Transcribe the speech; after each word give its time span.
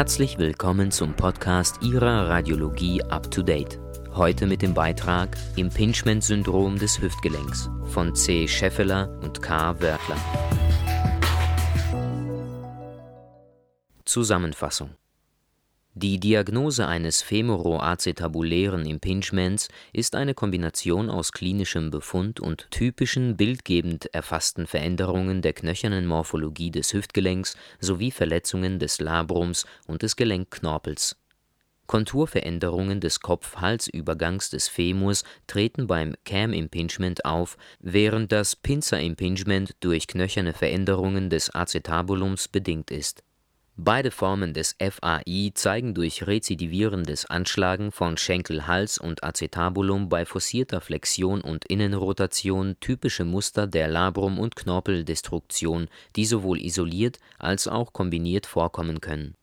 Herzlich 0.00 0.38
willkommen 0.38 0.90
zum 0.90 1.12
Podcast 1.12 1.82
Ihrer 1.82 2.30
Radiologie 2.30 3.02
Up 3.10 3.30
to 3.30 3.42
Date. 3.42 3.78
Heute 4.14 4.46
mit 4.46 4.62
dem 4.62 4.72
Beitrag 4.72 5.36
Impingement-Syndrom 5.56 6.78
des 6.78 7.02
Hüftgelenks 7.02 7.68
von 7.84 8.14
C. 8.14 8.48
Scheffeler 8.48 9.10
und 9.20 9.42
K. 9.42 9.78
Wörtler. 9.78 10.16
Zusammenfassung 14.06 14.88
die 16.00 16.18
Diagnose 16.18 16.86
eines 16.86 17.20
femoroacetabulären 17.20 18.86
Impingements 18.86 19.68
ist 19.92 20.14
eine 20.14 20.32
Kombination 20.32 21.10
aus 21.10 21.30
klinischem 21.30 21.90
Befund 21.90 22.40
und 22.40 22.70
typischen 22.70 23.36
bildgebend 23.36 24.06
erfassten 24.14 24.66
Veränderungen 24.66 25.42
der 25.42 25.52
knöchernen 25.52 26.06
Morphologie 26.06 26.70
des 26.70 26.94
Hüftgelenks 26.94 27.54
sowie 27.80 28.10
Verletzungen 28.10 28.78
des 28.78 28.98
Labrums 28.98 29.66
und 29.86 30.00
des 30.00 30.16
Gelenkknorpels. 30.16 31.16
Konturveränderungen 31.86 33.00
des 33.00 33.20
Kopf-Hals-Übergangs 33.20 34.48
des 34.48 34.68
Femurs 34.68 35.24
treten 35.46 35.86
beim 35.86 36.14
Cam 36.24 36.54
Impingement 36.54 37.26
auf, 37.26 37.58
während 37.78 38.32
das 38.32 38.56
Pinzer 38.56 39.00
Impingement 39.00 39.74
durch 39.80 40.06
knöcherne 40.06 40.54
Veränderungen 40.54 41.28
des 41.28 41.54
Acetabulums 41.54 42.48
bedingt 42.48 42.90
ist 42.90 43.22
Beide 43.82 44.10
Formen 44.10 44.52
des 44.52 44.76
FAI 44.78 45.52
zeigen 45.54 45.94
durch 45.94 46.26
rezidivierendes 46.26 47.24
Anschlagen 47.24 47.92
von 47.92 48.18
Schenkel 48.18 48.66
Hals 48.66 48.98
und 48.98 49.24
Acetabulum 49.24 50.10
bei 50.10 50.26
forcierter 50.26 50.82
Flexion 50.82 51.40
und 51.40 51.64
Innenrotation 51.64 52.76
typische 52.80 53.24
Muster 53.24 53.66
der 53.66 53.88
Labrum 53.88 54.38
und 54.38 54.54
Knorpeldestruktion, 54.54 55.88
die 56.14 56.26
sowohl 56.26 56.60
isoliert 56.60 57.20
als 57.38 57.68
auch 57.68 57.94
kombiniert 57.94 58.44
vorkommen 58.44 59.00
können. 59.00 59.34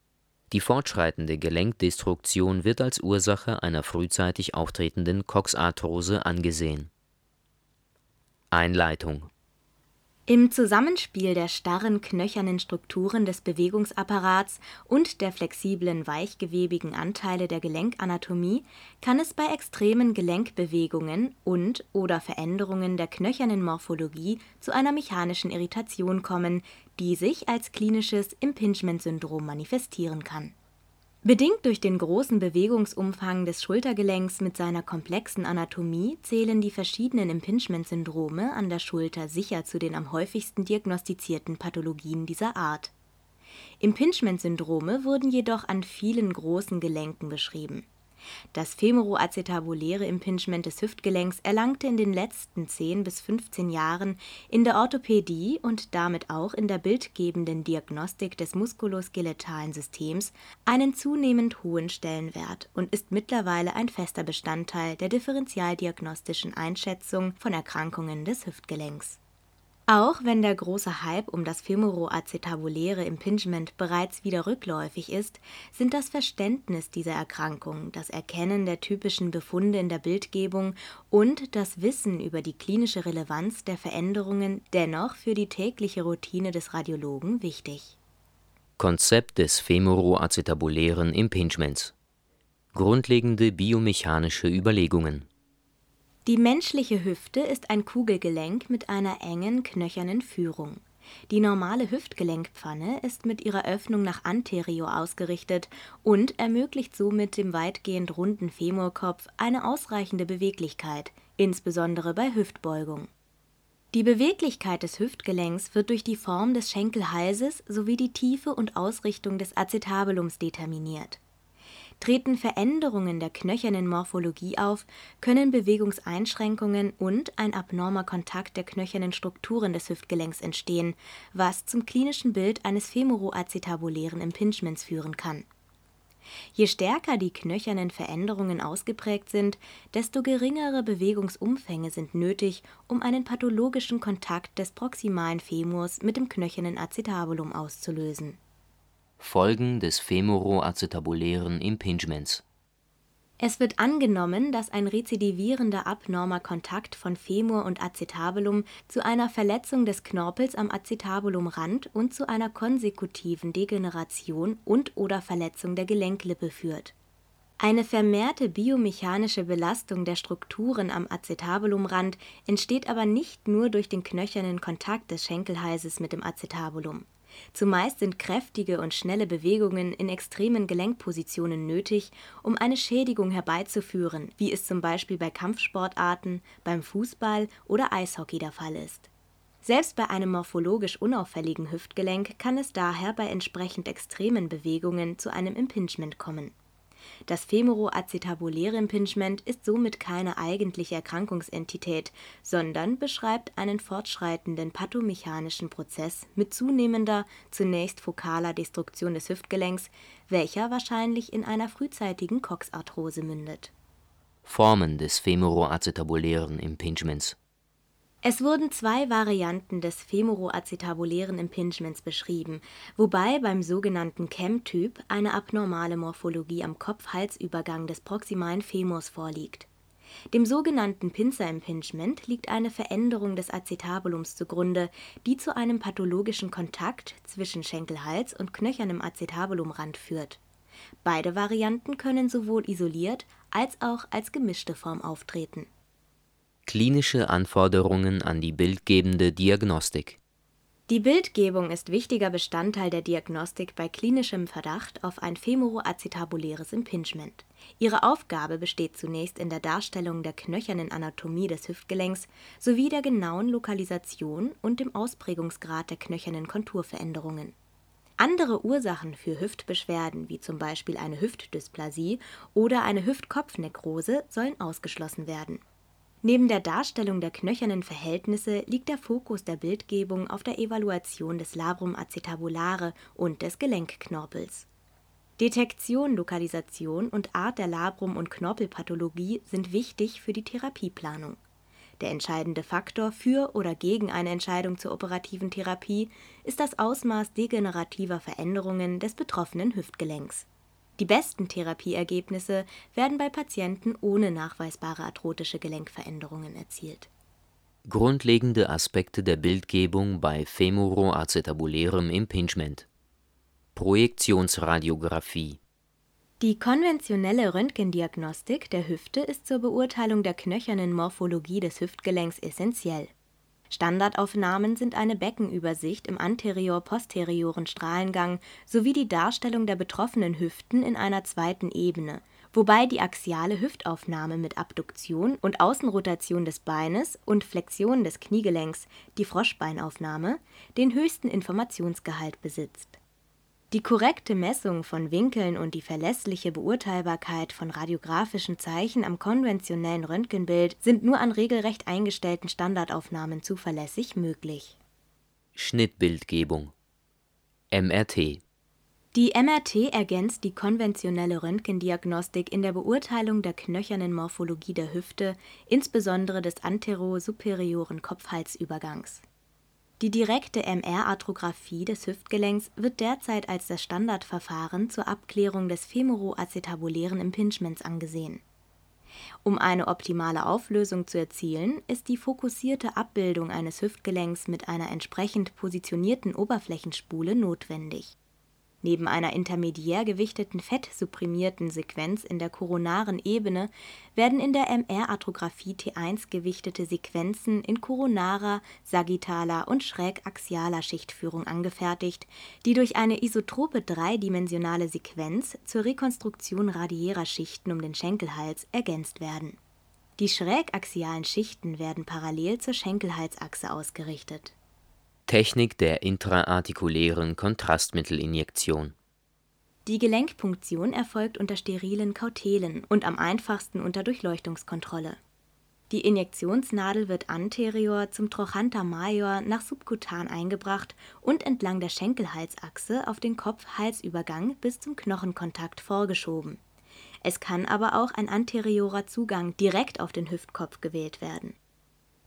Die 0.53 0.61
fortschreitende 0.61 1.39
Gelenkdestruktion 1.39 2.63
wird 2.63 2.79
als 2.79 2.99
Ursache 2.99 3.63
einer 3.63 3.81
frühzeitig 3.81 4.53
auftretenden 4.53 5.25
Coxarthrose 5.25 6.27
angesehen. 6.27 6.91
Einleitung 8.51 9.31
im 10.29 10.51
Zusammenspiel 10.51 11.33
der 11.33 11.47
starren 11.47 12.01
knöchernen 12.01 12.59
Strukturen 12.59 13.25
des 13.25 13.39
Bewegungsapparats 13.39 14.59
und 14.83 15.21
der 15.21 15.31
flexiblen 15.31 16.05
weichgewebigen 16.05 16.93
Anteile 16.93 17.47
der 17.47 17.61
Gelenkanatomie 17.61 18.65
kann 19.01 19.21
es 19.21 19.33
bei 19.33 19.45
extremen 19.53 20.13
Gelenkbewegungen 20.13 21.33
und/oder 21.45 22.19
Veränderungen 22.19 22.97
der 22.97 23.07
knöchernen 23.07 23.63
Morphologie 23.63 24.39
zu 24.59 24.73
einer 24.73 24.91
mechanischen 24.91 25.49
Irritation 25.49 26.23
kommen, 26.23 26.61
die 26.99 27.15
sich 27.15 27.47
als 27.47 27.71
klinisches 27.71 28.35
Impingement-Syndrom 28.41 29.45
manifestieren 29.45 30.25
kann 30.25 30.51
Bedingt 31.23 31.65
durch 31.65 31.81
den 31.81 31.97
großen 31.97 32.39
Bewegungsumfang 32.39 33.45
des 33.45 33.61
Schultergelenks 33.61 34.39
mit 34.39 34.55
seiner 34.55 34.81
komplexen 34.81 35.45
Anatomie 35.45 36.17
zählen 36.21 36.61
die 36.61 36.71
verschiedenen 36.71 37.29
Impingement-Syndrome 37.29 38.53
an 38.53 38.69
der 38.69 38.79
Schulter 38.79 39.27
sicher 39.27 39.65
zu 39.65 39.77
den 39.79 39.95
am 39.95 40.11
häufigsten 40.11 40.63
diagnostizierten 40.63 41.57
Pathologien 41.57 42.25
dieser 42.25 42.55
Art. 42.55 42.91
Impingement-Syndrome 43.79 45.03
wurden 45.03 45.29
jedoch 45.29 45.67
an 45.67 45.83
vielen 45.83 46.31
großen 46.31 46.79
Gelenken 46.79 47.29
beschrieben 47.29 47.83
das 48.53 48.73
femoroacetabuläre 48.73 50.05
Impingement 50.05 50.65
des 50.65 50.81
Hüftgelenks 50.81 51.39
erlangte 51.43 51.87
in 51.87 51.97
den 51.97 52.13
letzten 52.13 52.67
10 52.67 53.03
bis 53.03 53.21
15 53.21 53.69
Jahren 53.69 54.17
in 54.49 54.63
der 54.63 54.77
Orthopädie 54.77 55.59
und 55.61 55.93
damit 55.95 56.29
auch 56.29 56.53
in 56.53 56.67
der 56.67 56.77
bildgebenden 56.77 57.63
Diagnostik 57.63 58.37
des 58.37 58.55
muskuloskeletalen 58.55 59.73
Systems 59.73 60.33
einen 60.65 60.93
zunehmend 60.93 61.63
hohen 61.63 61.89
Stellenwert 61.89 62.69
und 62.73 62.93
ist 62.93 63.11
mittlerweile 63.11 63.75
ein 63.75 63.89
fester 63.89 64.23
Bestandteil 64.23 64.95
der 64.95 65.09
differentialdiagnostischen 65.09 66.53
Einschätzung 66.55 67.33
von 67.39 67.53
Erkrankungen 67.53 68.25
des 68.25 68.45
Hüftgelenks 68.45 69.19
auch 69.87 70.17
wenn 70.23 70.41
der 70.41 70.53
große 70.53 71.03
Hype 71.03 71.29
um 71.29 71.45
das 71.45 71.61
femoroacetabuläre 71.61 73.05
Impingement 73.05 73.75
bereits 73.77 74.25
wieder 74.25 74.45
rückläufig 74.45 75.11
ist, 75.11 75.39
sind 75.71 75.93
das 75.93 76.09
Verständnis 76.09 76.89
dieser 76.89 77.13
Erkrankung, 77.13 77.93
das 77.93 78.09
Erkennen 78.09 78.65
der 78.65 78.81
typischen 78.81 79.31
Befunde 79.31 79.79
in 79.79 79.87
der 79.87 79.99
Bildgebung 79.99 80.75
und 81.09 81.55
das 81.55 81.81
Wissen 81.81 82.19
über 82.19 82.41
die 82.41 82.51
klinische 82.51 83.05
Relevanz 83.05 83.63
der 83.63 83.77
Veränderungen 83.77 84.61
dennoch 84.73 85.15
für 85.15 85.33
die 85.33 85.47
tägliche 85.47 86.03
Routine 86.03 86.51
des 86.51 86.73
Radiologen 86.73 87.41
wichtig. 87.41 87.97
Konzept 88.77 89.37
des 89.37 89.59
femoroacetabulären 89.61 91.13
Impingements 91.13 91.93
Grundlegende 92.73 93.53
biomechanische 93.53 94.47
Überlegungen 94.47 95.25
die 96.27 96.37
menschliche 96.37 97.05
Hüfte 97.05 97.39
ist 97.39 97.69
ein 97.69 97.85
Kugelgelenk 97.85 98.69
mit 98.69 98.89
einer 98.89 99.21
engen, 99.21 99.63
knöchernen 99.63 100.21
Führung. 100.21 100.75
Die 101.31 101.39
normale 101.39 101.89
Hüftgelenkpfanne 101.89 102.99
ist 102.99 103.25
mit 103.25 103.45
ihrer 103.45 103.63
Öffnung 103.63 104.01
nach 104.01 104.25
anterior 104.25 104.97
ausgerichtet 104.97 105.69
und 106.03 106.37
ermöglicht 106.37 106.97
somit 106.97 107.37
dem 107.37 107.53
weitgehend 107.53 108.17
runden 108.17 108.49
Femurkopf 108.49 109.27
eine 109.37 109.65
ausreichende 109.65 110.25
Beweglichkeit, 110.25 111.13
insbesondere 111.37 112.13
bei 112.13 112.35
Hüftbeugung. 112.35 113.07
Die 113.93 114.03
Beweglichkeit 114.03 114.83
des 114.83 114.99
Hüftgelenks 114.99 115.75
wird 115.75 115.89
durch 115.89 116.03
die 116.03 116.17
Form 116.17 116.53
des 116.53 116.69
Schenkelhalses 116.69 117.63
sowie 117.69 117.95
die 117.95 118.11
Tiefe 118.11 118.53
und 118.53 118.75
Ausrichtung 118.75 119.37
des 119.37 119.55
Acetabulums 119.55 120.39
determiniert 120.39 121.19
Treten 121.99 122.37
Veränderungen 122.37 123.19
der 123.19 123.31
knöchernen 123.31 123.87
Morphologie 123.87 124.57
auf, 124.57 124.85
können 125.19 125.51
Bewegungseinschränkungen 125.51 126.93
und 126.99 127.37
ein 127.37 127.53
abnormer 127.53 128.03
Kontakt 128.03 128.55
der 128.55 128.63
knöchernen 128.63 129.11
Strukturen 129.11 129.73
des 129.73 129.89
Hüftgelenks 129.89 130.41
entstehen, 130.41 130.95
was 131.33 131.65
zum 131.65 131.85
klinischen 131.85 132.33
Bild 132.33 132.63
eines 132.65 132.89
femoroacetabulären 132.89 134.21
Impingements 134.21 134.83
führen 134.83 135.17
kann. 135.17 135.43
Je 136.53 136.67
stärker 136.67 137.17
die 137.17 137.31
knöchernen 137.31 137.89
Veränderungen 137.89 138.61
ausgeprägt 138.61 139.29
sind, 139.29 139.57
desto 139.93 140.21
geringere 140.21 140.83
Bewegungsumfänge 140.83 141.89
sind 141.89 142.13
nötig, 142.13 142.63
um 142.87 143.01
einen 143.01 143.23
pathologischen 143.23 143.99
Kontakt 143.99 144.59
des 144.59 144.71
proximalen 144.71 145.39
Femurs 145.39 146.01
mit 146.01 146.17
dem 146.17 146.29
knöchernen 146.29 146.77
Acetabulum 146.77 147.53
auszulösen 147.53 148.37
Folgen 149.19 149.79
des 149.79 149.99
femoroacetabulären 149.99 151.59
Impingements 151.59 152.43
Es 153.39 153.59
wird 153.59 153.79
angenommen, 153.79 154.51
dass 154.51 154.69
ein 154.69 154.87
rezidivierender 154.87 155.87
abnormer 155.87 156.39
Kontakt 156.39 156.95
von 156.95 157.15
Femur 157.15 157.65
und 157.65 157.81
Acetabulum 157.81 158.63
zu 158.87 159.03
einer 159.03 159.29
Verletzung 159.29 159.85
des 159.85 160.03
Knorpels 160.03 160.55
am 160.55 160.71
Acetabulumrand 160.71 161.89
und 161.93 162.13
zu 162.13 162.29
einer 162.29 162.49
konsekutiven 162.49 163.53
Degeneration 163.53 164.59
und/oder 164.65 165.21
Verletzung 165.21 165.75
der 165.75 165.85
Gelenklippe 165.85 166.49
führt. 166.49 166.93
Eine 167.59 167.83
vermehrte 167.83 168.49
biomechanische 168.49 169.45
Belastung 169.45 170.05
der 170.05 170.15
Strukturen 170.15 170.91
am 170.91 171.07
Acetabulumrand 171.09 172.17
entsteht 172.45 172.87
aber 172.87 173.07
nicht 173.07 173.47
nur 173.47 173.69
durch 173.71 173.89
den 173.89 174.03
knöchernen 174.03 174.61
Kontakt 174.61 175.09
des 175.09 175.25
Schenkelhalses 175.25 175.99
mit 175.99 176.13
dem 176.13 176.23
Acetabulum 176.23 177.05
Zumeist 177.53 177.99
sind 177.99 178.19
kräftige 178.19 178.79
und 178.79 178.93
schnelle 178.93 179.27
Bewegungen 179.27 179.93
in 179.93 180.09
extremen 180.09 180.67
Gelenkpositionen 180.67 181.65
nötig, 181.65 182.11
um 182.43 182.57
eine 182.57 182.77
Schädigung 182.77 183.31
herbeizuführen, 183.31 184.29
wie 184.37 184.51
es 184.51 184.65
zum 184.65 184.81
Beispiel 184.81 185.17
bei 185.17 185.29
Kampfsportarten, 185.29 186.41
beim 186.63 186.83
Fußball 186.83 187.47
oder 187.65 187.93
Eishockey 187.93 188.39
der 188.39 188.51
Fall 188.51 188.75
ist. 188.75 189.09
Selbst 189.61 189.95
bei 189.95 190.09
einem 190.09 190.31
morphologisch 190.31 191.01
unauffälligen 191.01 191.71
Hüftgelenk 191.71 192.39
kann 192.39 192.57
es 192.57 192.71
daher 192.71 193.13
bei 193.13 193.27
entsprechend 193.27 193.87
extremen 193.87 194.49
Bewegungen 194.49 195.17
zu 195.17 195.31
einem 195.31 195.55
Impingement 195.55 196.17
kommen 196.17 196.51
das 197.25 197.45
femoroacetabuläre 197.45 198.77
Impingement 198.77 199.41
ist 199.41 199.65
somit 199.65 199.99
keine 199.99 200.37
eigentliche 200.37 200.95
Erkrankungsentität, 200.95 202.11
sondern 202.43 202.99
beschreibt 202.99 203.57
einen 203.57 203.79
fortschreitenden 203.79 204.71
pathomechanischen 204.71 205.69
Prozess 205.69 206.27
mit 206.35 206.53
zunehmender, 206.53 207.25
zunächst 207.51 208.01
fokaler 208.01 208.53
Destruktion 208.53 209.13
des 209.13 209.29
Hüftgelenks, 209.29 209.89
welcher 210.29 210.71
wahrscheinlich 210.71 211.33
in 211.33 211.43
einer 211.43 211.69
frühzeitigen 211.69 212.41
Coxarthrose 212.41 213.23
mündet. 213.23 213.71
Formen 214.43 214.97
des 214.97 215.19
femoroacetabulären 215.19 216.59
Impingements 216.59 217.37
es 218.29 218.43
wurden 218.43 218.71
zwei 218.71 219.09
Varianten 219.09 219.79
des 219.79 220.03
femoroacetabulären 220.03 221.39
Impingements 221.39 222.01
beschrieben, 222.01 222.59
wobei 222.97 223.39
beim 223.39 223.63
sogenannten 223.63 224.27
CAM-Typ 224.27 224.99
eine 225.07 225.33
abnormale 225.33 225.95
Morphologie 225.95 226.61
am 226.61 226.77
Kopf-Hals-Übergang 226.77 227.87
des 227.87 228.01
proximalen 228.01 228.61
Femurs 228.61 229.07
vorliegt. 229.07 229.69
Dem 230.33 230.45
sogenannten 230.45 231.11
Pinzer-Impingement 231.11 232.27
liegt 232.27 232.49
eine 232.49 232.69
Veränderung 232.69 233.37
des 233.37 233.49
Acetabulums 233.49 234.35
zugrunde, 234.35 234.89
die 235.25 235.37
zu 235.37 235.55
einem 235.55 235.79
pathologischen 235.79 236.51
Kontakt 236.51 237.15
zwischen 237.23 237.63
Schenkelhals 237.63 238.33
und 238.33 238.51
knöchernem 238.51 239.01
Acetabulumrand 239.01 239.95
führt 239.95 240.37
Beide 241.03 241.35
Varianten 241.35 241.97
können 241.97 242.29
sowohl 242.29 242.69
isoliert 242.69 243.25
als 243.51 243.77
auch 243.79 244.05
als 244.11 244.31
gemischte 244.31 244.75
Form 244.75 245.01
auftreten. 245.01 245.67
Klinische 246.67 247.29
Anforderungen 247.29 248.21
an 248.21 248.41
die 248.41 248.51
bildgebende 248.51 249.31
Diagnostik 249.31 250.19
Die 250.89 250.99
Bildgebung 250.99 251.71
ist 251.71 251.93
wichtiger 251.93 252.29
Bestandteil 252.29 252.89
der 252.89 253.01
Diagnostik 253.01 253.73
bei 253.73 253.87
klinischem 253.87 254.47
Verdacht 254.47 255.01
auf 255.01 255.23
ein 255.23 255.37
femoroacetabuläres 255.37 256.73
Impingement. 256.73 257.45
Ihre 257.79 258.03
Aufgabe 258.03 258.57
besteht 258.57 258.97
zunächst 258.97 259.39
in 259.39 259.49
der 259.49 259.61
Darstellung 259.61 260.23
der 260.23 260.33
knöchernen 260.33 260.91
Anatomie 260.91 261.47
des 261.47 261.69
Hüftgelenks 261.69 262.27
sowie 262.59 262.89
der 262.89 263.01
genauen 263.01 263.47
Lokalisation 263.47 264.51
und 264.61 264.81
dem 264.81 264.93
Ausprägungsgrad 264.93 265.89
der 265.89 265.97
knöchernen 265.97 266.49
Konturveränderungen. 266.49 267.53
Andere 268.17 268.65
Ursachen 268.65 269.15
für 269.15 269.39
Hüftbeschwerden 269.39 270.27
wie 270.27 270.41
zum 270.41 270.57
Beispiel 270.57 270.97
eine 270.97 271.21
Hüftdysplasie 271.21 272.19
oder 272.53 272.83
eine 272.83 273.05
Hüft-Kopf-Nekrose 273.05 274.25
sollen 274.27 274.59
ausgeschlossen 274.59 275.27
werden. 275.27 275.59
Neben 276.23 276.47
der 276.47 276.59
Darstellung 276.59 277.21
der 277.21 277.29
knöchernen 277.29 277.83
Verhältnisse 277.83 278.63
liegt 278.65 278.89
der 278.89 278.97
Fokus 278.97 279.43
der 279.43 279.55
Bildgebung 279.55 280.27
auf 280.29 280.41
der 280.41 280.57
Evaluation 280.57 281.37
des 281.37 281.53
Labrum 281.53 281.95
acetabulare 281.95 282.93
und 283.15 283.43
des 283.43 283.59
Gelenkknorpels. 283.59 284.65
Detektion, 285.39 286.15
Lokalisation 286.15 287.09
und 287.09 287.35
Art 287.35 287.59
der 287.59 287.67
Labrum 287.67 288.17
und 288.17 288.31
Knorpelpathologie 288.31 289.41
sind 289.45 289.71
wichtig 289.71 290.19
für 290.21 290.33
die 290.33 290.43
Therapieplanung. 290.43 291.37
Der 292.01 292.09
entscheidende 292.09 292.63
Faktor 292.63 293.11
für 293.11 293.55
oder 293.55 293.75
gegen 293.75 294.11
eine 294.11 294.31
Entscheidung 294.31 294.79
zur 294.79 294.91
operativen 294.91 295.51
Therapie 295.51 296.09
ist 296.43 296.59
das 296.59 296.79
Ausmaß 296.79 297.33
degenerativer 297.33 298.19
Veränderungen 298.19 298.99
des 298.99 299.13
betroffenen 299.13 299.75
Hüftgelenks. 299.75 300.47
Die 300.99 301.05
besten 301.05 301.47
Therapieergebnisse 301.47 302.65
werden 302.95 303.17
bei 303.17 303.29
Patienten 303.29 303.95
ohne 304.01 304.31
nachweisbare 304.31 305.03
arthrotische 305.03 305.59
Gelenkveränderungen 305.59 306.55
erzielt. 306.55 307.09
Grundlegende 307.89 308.69
Aspekte 308.69 309.23
der 309.23 309.37
Bildgebung 309.37 310.19
bei 310.19 310.45
femoroacetabulärem 310.45 312.09
Impingement 312.09 312.87
Projektionsradiographie 313.75 315.59
Die 316.41 316.59
konventionelle 316.59 317.53
Röntgendiagnostik 317.53 318.69
der 318.71 318.89
Hüfte 318.89 319.21
ist 319.21 319.47
zur 319.47 319.59
Beurteilung 319.59 320.23
der 320.23 320.33
knöchernen 320.33 320.91
Morphologie 320.91 321.59
des 321.59 321.79
Hüftgelenks 321.79 322.39
essentiell. 322.39 323.07
Standardaufnahmen 323.69 324.75
sind 324.75 324.95
eine 324.95 325.15
Beckenübersicht 325.15 326.07
im 326.07 326.17
anterior-posterioren 326.17 327.67
Strahlengang 327.67 328.39
sowie 328.65 328.93
die 328.93 329.07
Darstellung 329.07 329.65
der 329.65 329.75
betroffenen 329.75 330.39
Hüften 330.39 330.83
in 330.83 330.95
einer 330.95 331.23
zweiten 331.23 331.71
Ebene, 331.71 332.21
wobei 332.53 332.85
die 332.85 333.01
axiale 333.01 333.59
Hüftaufnahme 333.59 334.37
mit 334.37 334.57
Abduktion 334.57 335.37
und 335.41 335.59
Außenrotation 335.59 336.45
des 336.45 336.59
Beines 336.59 337.19
und 337.25 337.43
Flexion 337.43 338.03
des 338.03 338.19
Kniegelenks, 338.19 338.87
die 339.17 339.25
Froschbeinaufnahme, 339.25 340.37
den 340.77 340.93
höchsten 340.93 341.27
Informationsgehalt 341.27 342.41
besitzt 342.41 342.96
die 343.73 343.81
korrekte 343.81 344.33
Messung 344.33 344.85
von 344.85 345.11
Winkeln 345.11 345.57
und 345.57 345.73
die 345.73 345.81
verlässliche 345.81 346.53
Beurteilbarkeit 346.53 347.51
von 347.51 347.69
radiographischen 347.69 348.57
Zeichen 348.57 349.03
am 349.03 349.19
konventionellen 349.19 350.05
Röntgenbild 350.05 350.77
sind 350.79 351.03
nur 351.03 351.19
an 351.19 351.33
regelrecht 351.33 351.85
eingestellten 351.85 352.47
Standardaufnahmen 352.47 353.43
zuverlässig 353.43 354.15
möglich. 354.15 354.77
Schnittbildgebung. 355.53 356.71
MRT 357.69 358.39
Die 359.17 359.33
MRT 359.35 359.91
ergänzt 359.91 360.45
die 360.45 360.55
konventionelle 360.55 361.43
Röntgendiagnostik 361.43 362.53
in 362.53 362.61
der 362.61 362.71
Beurteilung 362.71 363.41
der 363.41 363.51
knöchernen 363.51 364.13
Morphologie 364.13 364.75
der 364.75 364.93
Hüfte, 364.93 365.35
insbesondere 365.65 366.41
des 366.41 366.63
antero-superioren 366.63 368.01
Kopf-Hals-Übergangs 368.01 369.21
die 370.01 370.11
direkte 370.11 370.63
MR-Arthrographie 370.63 371.85
des 371.85 372.05
Hüftgelenks 372.05 372.69
wird 372.75 372.99
derzeit 372.99 373.49
als 373.49 373.67
das 373.67 373.81
Standardverfahren 373.81 374.89
zur 374.91 375.07
Abklärung 375.07 375.69
des 375.69 375.85
femoroacetabulären 375.85 377.19
Impingements 377.19 377.81
angesehen. 377.81 378.41
Um 379.43 379.57
eine 379.57 379.87
optimale 379.87 380.45
Auflösung 380.45 381.07
zu 381.07 381.17
erzielen, 381.17 381.81
ist 381.87 382.07
die 382.07 382.17
fokussierte 382.17 382.95
Abbildung 382.95 383.49
eines 383.49 383.81
Hüftgelenks 383.81 384.47
mit 384.47 384.69
einer 384.69 384.91
entsprechend 384.91 385.55
positionierten 385.55 386.35
Oberflächenspule 386.35 387.35
notwendig 387.35 388.17
Neben 388.83 389.07
einer 389.07 389.33
intermediär 389.33 390.05
gewichteten 390.05 390.59
fettsupprimierten 390.59 391.71
Sequenz 391.71 392.23
in 392.23 392.37
der 392.37 392.51
koronaren 392.51 393.19
Ebene 393.23 393.69
werden 394.13 394.39
in 394.39 394.53
der 394.53 394.69
MR-Arthrographie 394.69 395.73
T1 395.73 396.29
gewichtete 396.29 396.85
Sequenzen 396.85 397.63
in 397.63 397.81
koronarer, 397.81 398.61
sagittaler 398.83 399.67
und 399.67 399.83
schrägaxialer 399.83 400.83
Schichtführung 400.83 401.47
angefertigt, 401.47 402.27
die 402.65 402.75
durch 402.75 402.95
eine 402.95 403.23
isotrope 403.23 403.81
dreidimensionale 403.81 404.89
Sequenz 404.89 405.57
zur 405.65 405.83
Rekonstruktion 405.83 406.69
radiärer 406.69 407.25
Schichten 407.25 407.71
um 407.71 407.81
den 407.81 407.95
Schenkelhals 407.95 408.67
ergänzt 408.71 409.21
werden. 409.21 409.57
Die 410.19 410.29
schrägaxialen 410.29 411.23
Schichten 411.23 411.79
werden 411.79 412.05
parallel 412.05 412.59
zur 412.59 412.73
Schenkelhalsachse 412.75 413.71
ausgerichtet 413.71 414.53
Technik 415.27 415.77
der 415.77 416.03
intraartikulären 416.03 417.35
Kontrastmittelinjektion 417.35 418.93
Die 419.89 419.99
Gelenkpunktion 419.99 420.93
erfolgt 420.93 421.37
unter 421.37 421.57
sterilen 421.57 422.13
Kautelen 422.13 422.85
und 422.87 423.03
am 423.05 423.19
einfachsten 423.19 423.81
unter 423.81 424.03
Durchleuchtungskontrolle. 424.03 425.17
Die 425.91 425.99
Injektionsnadel 425.99 427.09
wird 427.09 427.29
anterior 427.29 428.09
zum 428.09 428.29
Trochanter 428.29 428.85
major 428.85 429.41
nach 429.41 429.59
subkutan 429.59 430.29
eingebracht 430.29 430.95
und 431.19 431.45
entlang 431.45 431.81
der 431.81 431.89
Schenkelhalsachse 431.89 433.05
auf 433.09 433.19
den 433.19 433.35
Kopf-Hals-Übergang 433.35 434.55
bis 434.55 434.79
zum 434.79 434.95
Knochenkontakt 434.95 435.81
vorgeschoben. 435.81 436.57
Es 437.21 437.41
kann 437.41 437.65
aber 437.65 438.01
auch 438.01 438.11
ein 438.11 438.29
anteriorer 438.29 439.07
Zugang 439.07 439.57
direkt 439.57 439.99
auf 439.99 440.13
den 440.13 440.31
Hüftkopf 440.31 440.79
gewählt 440.79 441.19
werden 441.19 441.53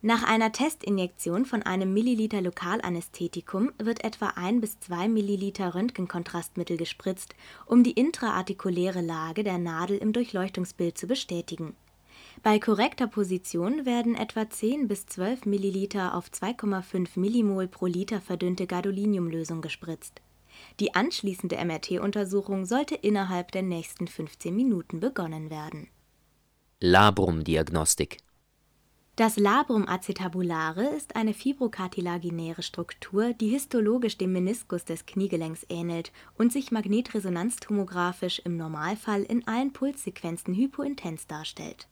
nach 0.03 0.23
einer 0.23 0.51
Testinjektion 0.51 1.45
von 1.45 1.63
einem 1.63 1.93
Milliliter 1.93 2.41
Lokalanästhetikum 2.41 3.71
wird 3.77 4.03
etwa 4.03 4.29
1 4.29 4.63
bis 4.63 4.81
2 4.81 5.09
Milliliter 5.09 5.75
Röntgenkontrastmittel 5.75 6.79
gespritzt, 6.79 7.35
um 7.67 7.85
die 7.85 7.93
intraartikuläre 7.93 9.03
Lage 9.03 9.45
der 9.45 9.59
Nadel 9.59 9.99
im 9.99 10.15
Durchleuchtungsbild 10.15 10.97
zu 10.97 11.07
bestätigen. 11.07 11.77
Bei 12.43 12.59
korrekter 12.59 13.09
Position 13.09 13.85
werden 13.85 14.15
etwa 14.15 14.49
10 14.49 14.89
bis 14.89 15.05
12 15.05 15.45
Milliliter 15.45 16.15
auf 16.15 16.29
2,5 16.31 17.21
Millimol 17.21 17.69
pro 17.69 17.85
Liter 17.85 18.23
verdünnte 18.23 18.67
Gadoliniumlösung 18.67 19.61
gespritzt. 19.61 20.23
Die 20.81 20.95
anschließende 20.95 21.63
MRT-Untersuchung 21.63 22.65
sollte 22.65 22.95
innerhalb 22.95 23.53
der 23.53 23.63
nächsten 23.63 24.07
15 24.07 24.57
Minuten 24.57 25.01
begonnen 25.01 25.51
werden. 25.51 25.89
Labrumdiagnostik 26.81 28.17
das 29.21 29.37
Labrum 29.37 29.87
acetabulare 29.87 30.83
ist 30.97 31.15
eine 31.15 31.35
fibrokartilaginäre 31.35 32.63
Struktur, 32.63 33.35
die 33.35 33.49
histologisch 33.49 34.17
dem 34.17 34.33
Meniskus 34.33 34.87
des 34.87 35.05
Kniegelenks 35.05 35.67
ähnelt 35.69 36.11
und 36.39 36.55
sich 36.55 36.73
magnetresonanztomographisch 36.73 38.41
im 38.47 38.57
Normalfall 38.57 39.25
in 39.25 39.47
allen 39.47 39.75
Pulssequenzen 39.75 40.55
hypointens 40.55 41.27
darstellt. 41.27 41.87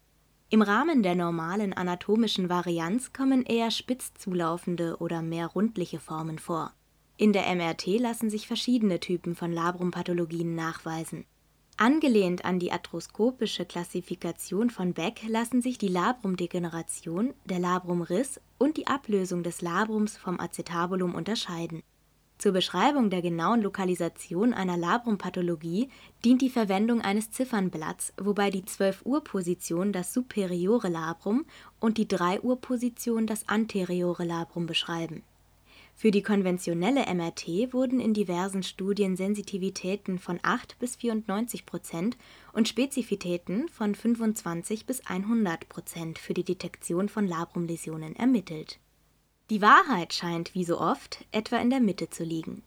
Im 0.48 0.62
Rahmen 0.62 1.02
der 1.02 1.16
normalen 1.16 1.74
anatomischen 1.74 2.48
Varianz 2.48 3.12
kommen 3.12 3.42
eher 3.42 3.70
spitz 3.70 4.14
zulaufende 4.14 4.96
oder 4.96 5.20
mehr 5.20 5.48
rundliche 5.48 6.00
Formen 6.00 6.38
vor. 6.38 6.72
In 7.18 7.34
der 7.34 7.54
MRT 7.54 7.98
lassen 7.98 8.30
sich 8.30 8.46
verschiedene 8.46 9.00
Typen 9.00 9.36
von 9.36 9.52
Labrumpathologien 9.52 10.54
nachweisen 10.54 11.26
Angelehnt 11.80 12.44
an 12.44 12.58
die 12.58 12.72
arthroskopische 12.72 13.64
Klassifikation 13.64 14.68
von 14.68 14.94
Beck 14.94 15.22
lassen 15.28 15.62
sich 15.62 15.78
die 15.78 15.86
Labrumdegeneration, 15.86 17.34
der 17.44 17.60
Labrumriss 17.60 18.40
und 18.58 18.76
die 18.76 18.88
Ablösung 18.88 19.44
des 19.44 19.62
Labrums 19.62 20.16
vom 20.16 20.40
Acetabulum 20.40 21.14
unterscheiden. 21.14 21.84
Zur 22.36 22.50
Beschreibung 22.50 23.10
der 23.10 23.22
genauen 23.22 23.62
Lokalisation 23.62 24.54
einer 24.54 24.76
Labrumpathologie 24.76 25.88
dient 26.24 26.42
die 26.42 26.50
Verwendung 26.50 27.00
eines 27.00 27.30
Ziffernblatts, 27.30 28.12
wobei 28.20 28.50
die 28.50 28.62
12-Uhr-Position 28.62 29.92
das 29.92 30.12
superiore 30.12 30.88
Labrum 30.88 31.44
und 31.78 31.96
die 31.96 32.06
3-Uhr-Position 32.06 33.28
das 33.28 33.48
anteriore 33.48 34.24
Labrum 34.24 34.66
beschreiben 34.66 35.22
für 35.98 36.12
die 36.12 36.22
konventionelle 36.22 37.12
MRT 37.12 37.72
wurden 37.72 37.98
in 37.98 38.14
diversen 38.14 38.62
Studien 38.62 39.16
Sensitivitäten 39.16 40.20
von 40.20 40.38
8 40.44 40.78
bis 40.78 40.94
94 40.94 41.66
Prozent 41.66 42.16
und 42.52 42.68
Spezifitäten 42.68 43.68
von 43.68 43.96
25 43.96 44.86
bis 44.86 45.04
100 45.04 45.68
Prozent 45.68 46.20
für 46.20 46.34
die 46.34 46.44
Detektion 46.44 47.08
von 47.08 47.26
Labrumläsionen 47.26 48.14
ermittelt. 48.14 48.78
Die 49.50 49.60
Wahrheit 49.60 50.14
scheint 50.14 50.54
wie 50.54 50.62
so 50.62 50.80
oft 50.80 51.26
etwa 51.32 51.56
in 51.56 51.68
der 51.68 51.80
Mitte 51.80 52.08
zu 52.08 52.22
liegen 52.22 52.62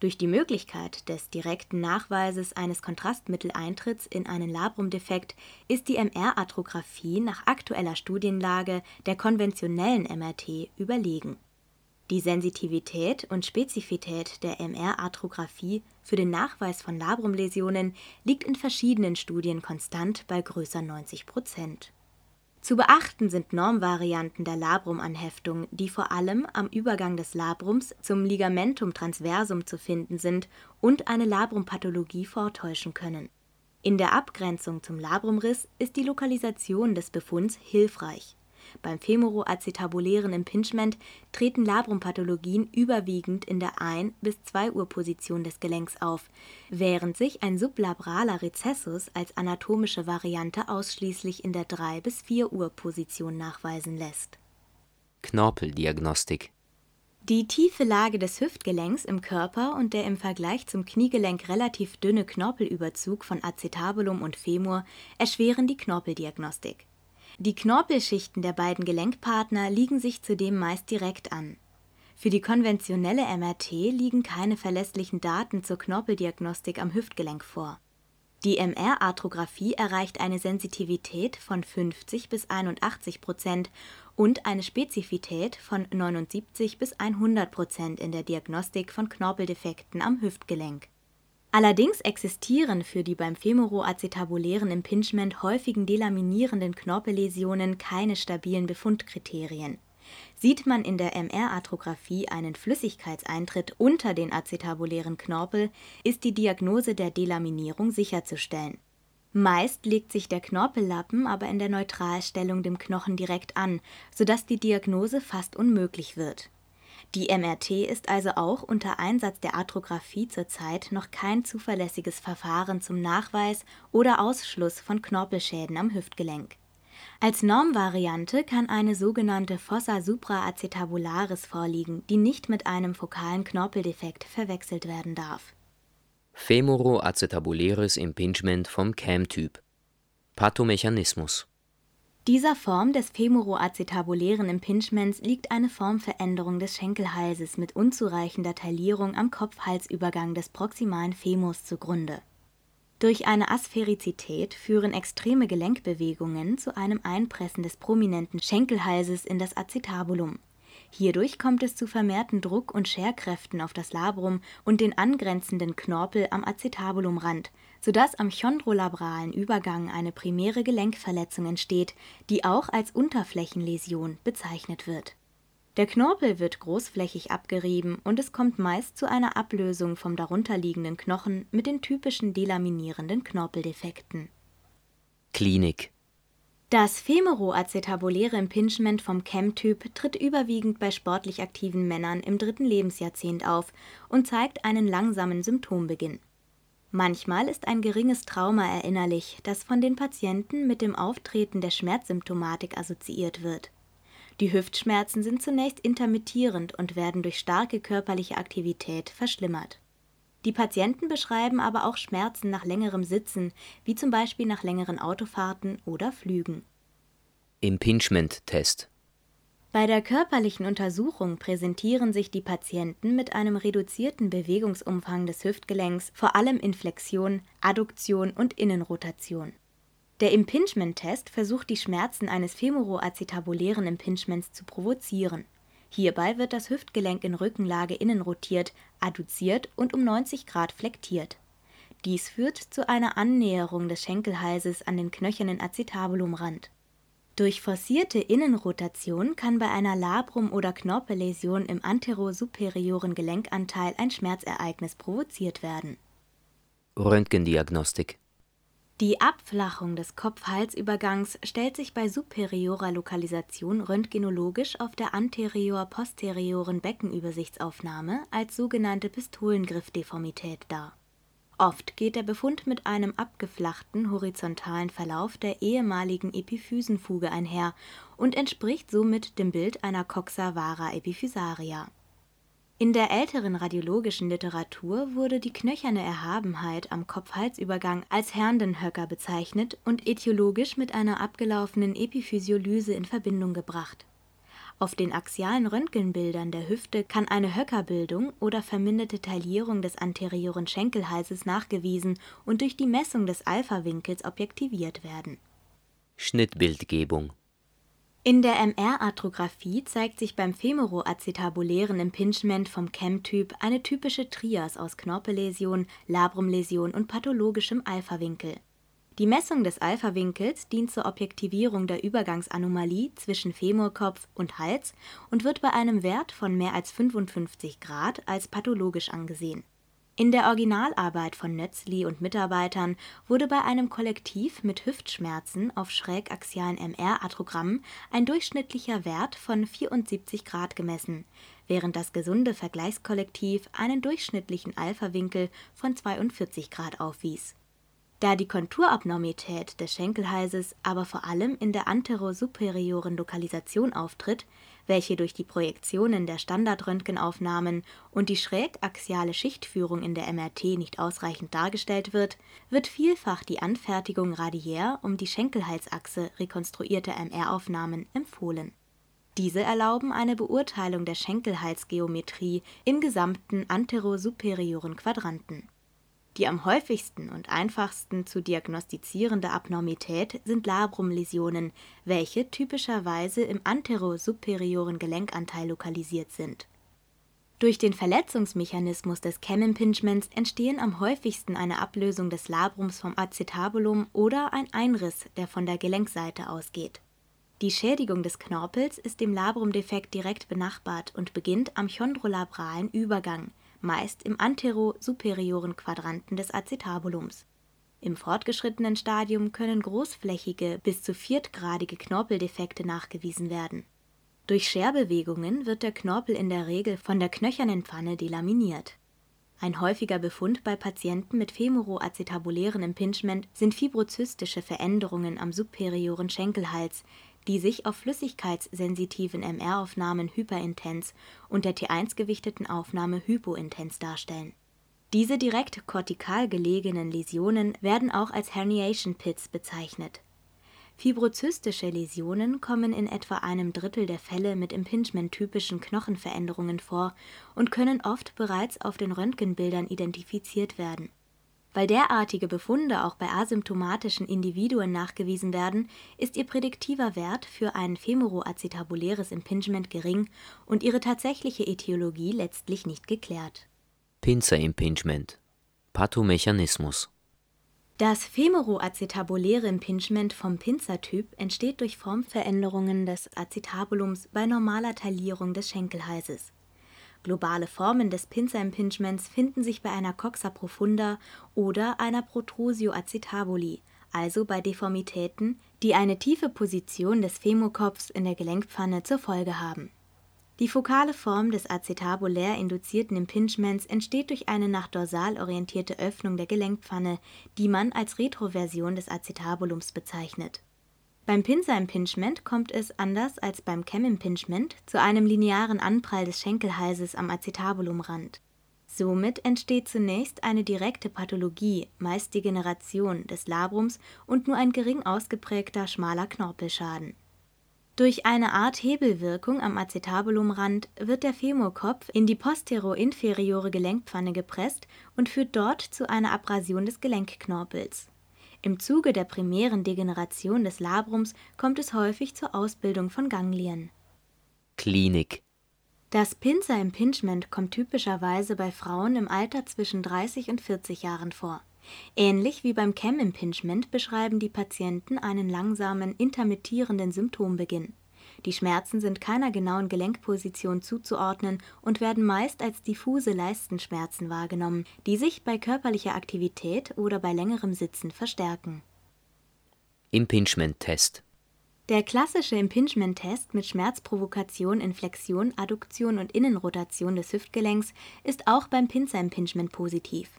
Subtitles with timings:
[0.00, 5.36] Durch die Möglichkeit des direkten Nachweises eines Kontrastmitteleintritts in einen Labrumdefekt
[5.68, 11.38] ist die MR-Arthrographie nach aktueller Studienlage der konventionellen MRT überlegen.
[12.10, 17.94] Die Sensitivität und Spezifität der MR-Arthrographie für den Nachweis von Labrumläsionen
[18.24, 21.92] liegt in verschiedenen Studien konstant bei größer 90 Prozent
[22.64, 28.94] zu beachten sind Normvarianten der Labrumanheftung, die vor allem am Übergang des Labrums zum Ligamentum
[28.94, 30.48] transversum zu finden sind
[30.80, 33.28] und eine Labrumpathologie vortäuschen können.
[33.82, 38.34] In der Abgrenzung zum Labrumriss ist die Lokalisation des Befunds hilfreich
[38.82, 40.96] beim femoroacetabulären Impingement
[41.32, 46.30] treten Labrumpathologien überwiegend in der 1 bis 2 Uhr Position des Gelenks auf,
[46.70, 52.70] während sich ein sublabraler Rezessus als anatomische Variante ausschließlich in der 3 bis 4 Uhr
[52.70, 54.38] Position nachweisen lässt.
[55.22, 56.50] Knorpeldiagnostik
[57.26, 62.26] die tiefe Lage des Hüftgelenks im Körper und der im Vergleich zum Kniegelenk relativ dünne
[62.26, 64.84] Knorpelüberzug von Acetabulum und Femur
[65.16, 66.86] erschweren die Knorpeldiagnostik
[67.38, 71.56] die Knorpelschichten der beiden Gelenkpartner liegen sich zudem meist direkt an.
[72.16, 77.80] Für die konventionelle MRT liegen keine verlässlichen Daten zur Knorpeldiagnostik am Hüftgelenk vor.
[78.44, 83.70] Die MR-Arthrographie erreicht eine Sensitivität von 50 bis 81 Prozent
[84.16, 90.88] und eine Spezifität von 79 bis 100 Prozent in der Diagnostik von Knorpeldefekten am Hüftgelenk
[91.54, 99.78] Allerdings existieren für die beim femoroacetabulären Impingement häufigen delaminierenden Knorpelläsionen keine stabilen Befundkriterien.
[100.34, 105.70] Sieht man in der MR-Arthrographie einen Flüssigkeitseintritt unter den acetabulären Knorpel,
[106.02, 108.78] ist die Diagnose der Delaminierung sicherzustellen.
[109.32, 113.80] Meist legt sich der Knorpellappen aber in der Neutralstellung dem Knochen direkt an,
[114.12, 116.50] sodass die Diagnose fast unmöglich wird
[117.14, 123.00] die MRT ist also auch unter Einsatz der Arthrographie zurzeit noch kein zuverlässiges Verfahren zum
[123.00, 126.56] Nachweis oder Ausschluss von Knorpelschäden am Hüftgelenk.
[127.20, 134.88] Als Normvariante kann eine sogenannte Fossa supraacetabularis vorliegen, die nicht mit einem fokalen Knorpeldefekt verwechselt
[134.88, 135.54] werden darf.
[136.32, 139.62] Femoroacetabuläres Impingement vom CAM-Typ
[140.34, 141.46] Pathomechanismus
[142.26, 150.32] dieser Form des femoroacetabulären Impingements liegt eine Formveränderung des Schenkelhalses mit unzureichender Taillierung am Kopf-Hals-Übergang
[150.32, 152.22] des proximalen Femurs zugrunde.
[152.98, 160.38] Durch eine Aspherizität führen extreme Gelenkbewegungen zu einem Einpressen des prominenten Schenkelhalses in das Acetabulum
[160.96, 166.28] Hierdurch kommt es zu vermehrten Druck und Scherkräften auf das Labrum und den angrenzenden Knorpel
[166.30, 171.96] am Acetabulumrand, sodass am chondrolabralen Übergang eine primäre Gelenkverletzung entsteht,
[172.30, 175.16] die auch als Unterflächenläsion bezeichnet wird.
[175.78, 181.46] Der Knorpel wird großflächig abgerieben und es kommt meist zu einer Ablösung vom darunterliegenden Knochen
[181.50, 184.28] mit den typischen delaminierenden Knorpeldefekten.
[185.32, 185.90] Klinik
[186.70, 193.72] das femoroacetabuläre Impingement vom CAM-Typ tritt überwiegend bei sportlich aktiven Männern im dritten Lebensjahrzehnt auf
[194.08, 196.20] und zeigt einen langsamen Symptombeginn.
[196.90, 202.78] Manchmal ist ein geringes Trauma erinnerlich, das von den Patienten mit dem Auftreten der Schmerzsymptomatik
[202.78, 203.70] assoziiert wird.
[204.40, 209.80] Die Hüftschmerzen sind zunächst intermittierend und werden durch starke körperliche Aktivität verschlimmert.
[210.44, 213.52] Die Patienten beschreiben aber auch Schmerzen nach längerem Sitzen,
[213.84, 216.64] wie zum Beispiel nach längeren Autofahrten oder Flügen.
[217.60, 218.90] Impingement-Test
[219.72, 226.36] Bei der körperlichen Untersuchung präsentieren sich die Patienten mit einem reduzierten Bewegungsumfang des Hüftgelenks, vor
[226.36, 229.54] allem in Flexion, Adduktion und Innenrotation.
[230.20, 235.46] Der Impingement-Test versucht die Schmerzen eines femoroacetabulären Impingements zu provozieren
[235.94, 241.36] Hierbei wird das Hüftgelenk in Rückenlage innen rotiert, adduziert und um 90 Grad flektiert.
[242.04, 246.70] Dies führt zu einer Annäherung des Schenkelhalses an den knöchernen Acetabulumrand.
[247.36, 255.62] Durch forcierte Innenrotation kann bei einer Labrum- oder Knorpelläsion im antero-superioren Gelenkanteil ein Schmerzereignis provoziert
[255.62, 255.96] werden.
[256.98, 258.18] Röntgendiagnostik
[259.00, 268.54] die Abflachung des Kopf-Hals-Übergangs stellt sich bei superiorer Lokalisation röntgenologisch auf der anterior-posterioren Beckenübersichtsaufnahme als
[268.54, 270.96] sogenannte Pistolengriffdeformität dar.
[271.58, 277.74] Oft geht der Befund mit einem abgeflachten horizontalen Verlauf der ehemaligen Epiphysenfuge einher
[278.16, 281.88] und entspricht somit dem Bild einer Coxa vara epiphysaria
[282.76, 290.08] in der älteren radiologischen Literatur wurde die knöcherne Erhabenheit am Kopf-Hals-Übergang als Herndonhöcker bezeichnet und
[290.08, 294.04] ätiologisch mit einer abgelaufenen Epiphysiolyse in Verbindung gebracht.
[294.80, 301.46] Auf den axialen Röntgenbildern der Hüfte kann eine Höckerbildung oder verminderte Taillierung des anterioren Schenkelhalses
[301.46, 305.38] nachgewiesen und durch die Messung des Alpha-Winkels objektiviert werden.
[306.16, 307.32] Schnittbildgebung
[308.24, 315.86] in der MR-Arthrographie zeigt sich beim femoroacetabulären Impingement vom CAM-Typ eine typische Trias aus Knorpelläsion,
[316.08, 318.56] Labrumläsion und pathologischem Alpha-Winkel
[319.20, 324.92] die Messung des Alpha-Winkels dient zur Objektivierung der Übergangsanomalie zwischen Femurkopf und Hals
[325.30, 329.62] und wird bei einem Wert von mehr als 55 Grad als pathologisch angesehen.
[330.16, 336.78] In der Originalarbeit von Nötzli und Mitarbeitern wurde bei einem Kollektiv mit Hüftschmerzen auf schrägaxialen
[336.78, 341.24] MR-Arthrogrammen ein durchschnittlicher Wert von 74 Grad gemessen,
[341.66, 347.56] während das gesunde Vergleichskollektiv einen durchschnittlichen Alpha-Winkel von 42 Grad aufwies
[348.20, 354.46] da die Konturabnormität des Schenkelhalses aber vor allem in der anterosuperioren Lokalisation auftritt,
[354.86, 361.54] welche durch die Projektionen der Standardröntgenaufnahmen und die schrägaxiale Schichtführung in der MRT nicht ausreichend
[361.54, 362.38] dargestellt wird,
[362.70, 368.72] wird vielfach die Anfertigung radiär um die Schenkelhalsachse rekonstruierter MR-Aufnahmen empfohlen.
[369.36, 375.68] Diese erlauben eine Beurteilung der Schenkelhalsgeometrie im gesamten anterosuperioren Quadranten
[376.36, 381.72] die am häufigsten und einfachsten zu diagnostizierende Abnormität sind Labrumläsionen,
[382.04, 386.66] welche typischerweise im anterosuperioren Gelenkanteil lokalisiert sind.
[387.60, 394.52] Durch den Verletzungsmechanismus des Cam-Impingements entstehen am häufigsten eine Ablösung des Labrums vom Acetabulum oder
[394.52, 397.00] ein Einriss, der von der Gelenkseite ausgeht.
[397.62, 403.52] Die Schädigung des Knorpels ist dem Labrumdefekt direkt benachbart und beginnt am chondrolabralen Übergang
[403.84, 407.46] meist im antero-superioren Quadranten des Acetabulums.
[408.00, 413.84] Im fortgeschrittenen Stadium können großflächige bis zu viertgradige Knorpeldefekte nachgewiesen werden.
[414.46, 418.98] Durch Scherbewegungen wird der Knorpel in der Regel von der knöchernen Pfanne delaminiert.
[419.58, 427.04] Ein häufiger Befund bei Patienten mit femoroacetabulären Impingement sind fibrozystische Veränderungen am superioren Schenkelhals,
[427.46, 431.14] die sich auf flüssigkeitssensitiven MR-Aufnahmen hyperintens
[431.48, 434.54] und der T1-gewichteten Aufnahme hypointens darstellen.
[435.12, 440.20] Diese direkt kortikal gelegenen Läsionen werden auch als Herniation Pits bezeichnet.
[440.96, 447.14] Fibrozystische Läsionen kommen in etwa einem Drittel der Fälle mit Impingement-typischen Knochenveränderungen vor
[447.54, 451.10] und können oft bereits auf den Röntgenbildern identifiziert werden
[451.74, 457.96] weil derartige Befunde auch bei asymptomatischen Individuen nachgewiesen werden, ist ihr prädiktiver Wert für ein
[457.96, 460.30] femoroacetabuläres Impingement gering
[460.64, 463.66] und ihre tatsächliche Etiologie letztlich nicht geklärt.
[464.20, 465.38] Pinzer-Impingement
[465.92, 467.10] Pathomechanismus.
[467.98, 476.52] Das femoroacetabuläre Impingement vom Pinzer-Typ entsteht durch Formveränderungen des Acetabulums bei normaler Taillierung des Schenkelhalses
[477.24, 481.18] Globale Formen des Pinzer-Impingements finden sich bei einer Coxa profunda
[481.54, 483.80] oder einer Protrusio acetabuli,
[484.12, 489.90] also bei Deformitäten, die eine tiefe Position des Femokopfs in der Gelenkpfanne zur Folge haben.
[490.60, 496.46] Die fokale Form des acetabulär induzierten Impingements entsteht durch eine nach dorsal orientierte Öffnung der
[496.46, 497.18] Gelenkpfanne,
[497.56, 500.62] die man als Retroversion des Acetabulums bezeichnet
[501.26, 507.30] beim Pinzer-Impingement kommt es, anders als beim Cam-Impingement, zu einem linearen Anprall des Schenkelhalses am
[507.30, 508.40] Acetabulumrand.
[508.86, 515.86] Somit entsteht zunächst eine direkte Pathologie, meist Degeneration, des Labrums und nur ein gering ausgeprägter
[515.86, 517.14] schmaler Knorpelschaden.
[517.96, 525.28] Durch eine Art Hebelwirkung am Acetabulumrand wird der Femurkopf in die postero-inferiore Gelenkpfanne gepresst und
[525.28, 528.08] führt dort zu einer Abrasion des Gelenkknorpels
[528.64, 533.90] im Zuge der primären Degeneration des Labrums kommt es häufig zur Ausbildung von Ganglien.
[534.76, 535.42] Klinik
[536.10, 541.62] Das Pinzer-Impingement kommt typischerweise bei Frauen im Alter zwischen 30 und 40 Jahren vor.
[542.16, 547.94] Ähnlich wie beim Cam-Impingement beschreiben die Patienten einen langsamen, intermittierenden Symptombeginn
[548.44, 555.16] die Schmerzen sind keiner genauen Gelenkposition zuzuordnen und werden meist als diffuse Leistenschmerzen wahrgenommen, die
[555.16, 558.82] sich bei körperlicher Aktivität oder bei längerem Sitzen verstärken.
[560.10, 561.22] Impingement-Test
[561.90, 568.88] der klassische Impingement-Test mit Schmerzprovokation in Flexion, Adduktion und Innenrotation des Hüftgelenks ist auch beim
[568.88, 570.30] Pinzer-Impingement positiv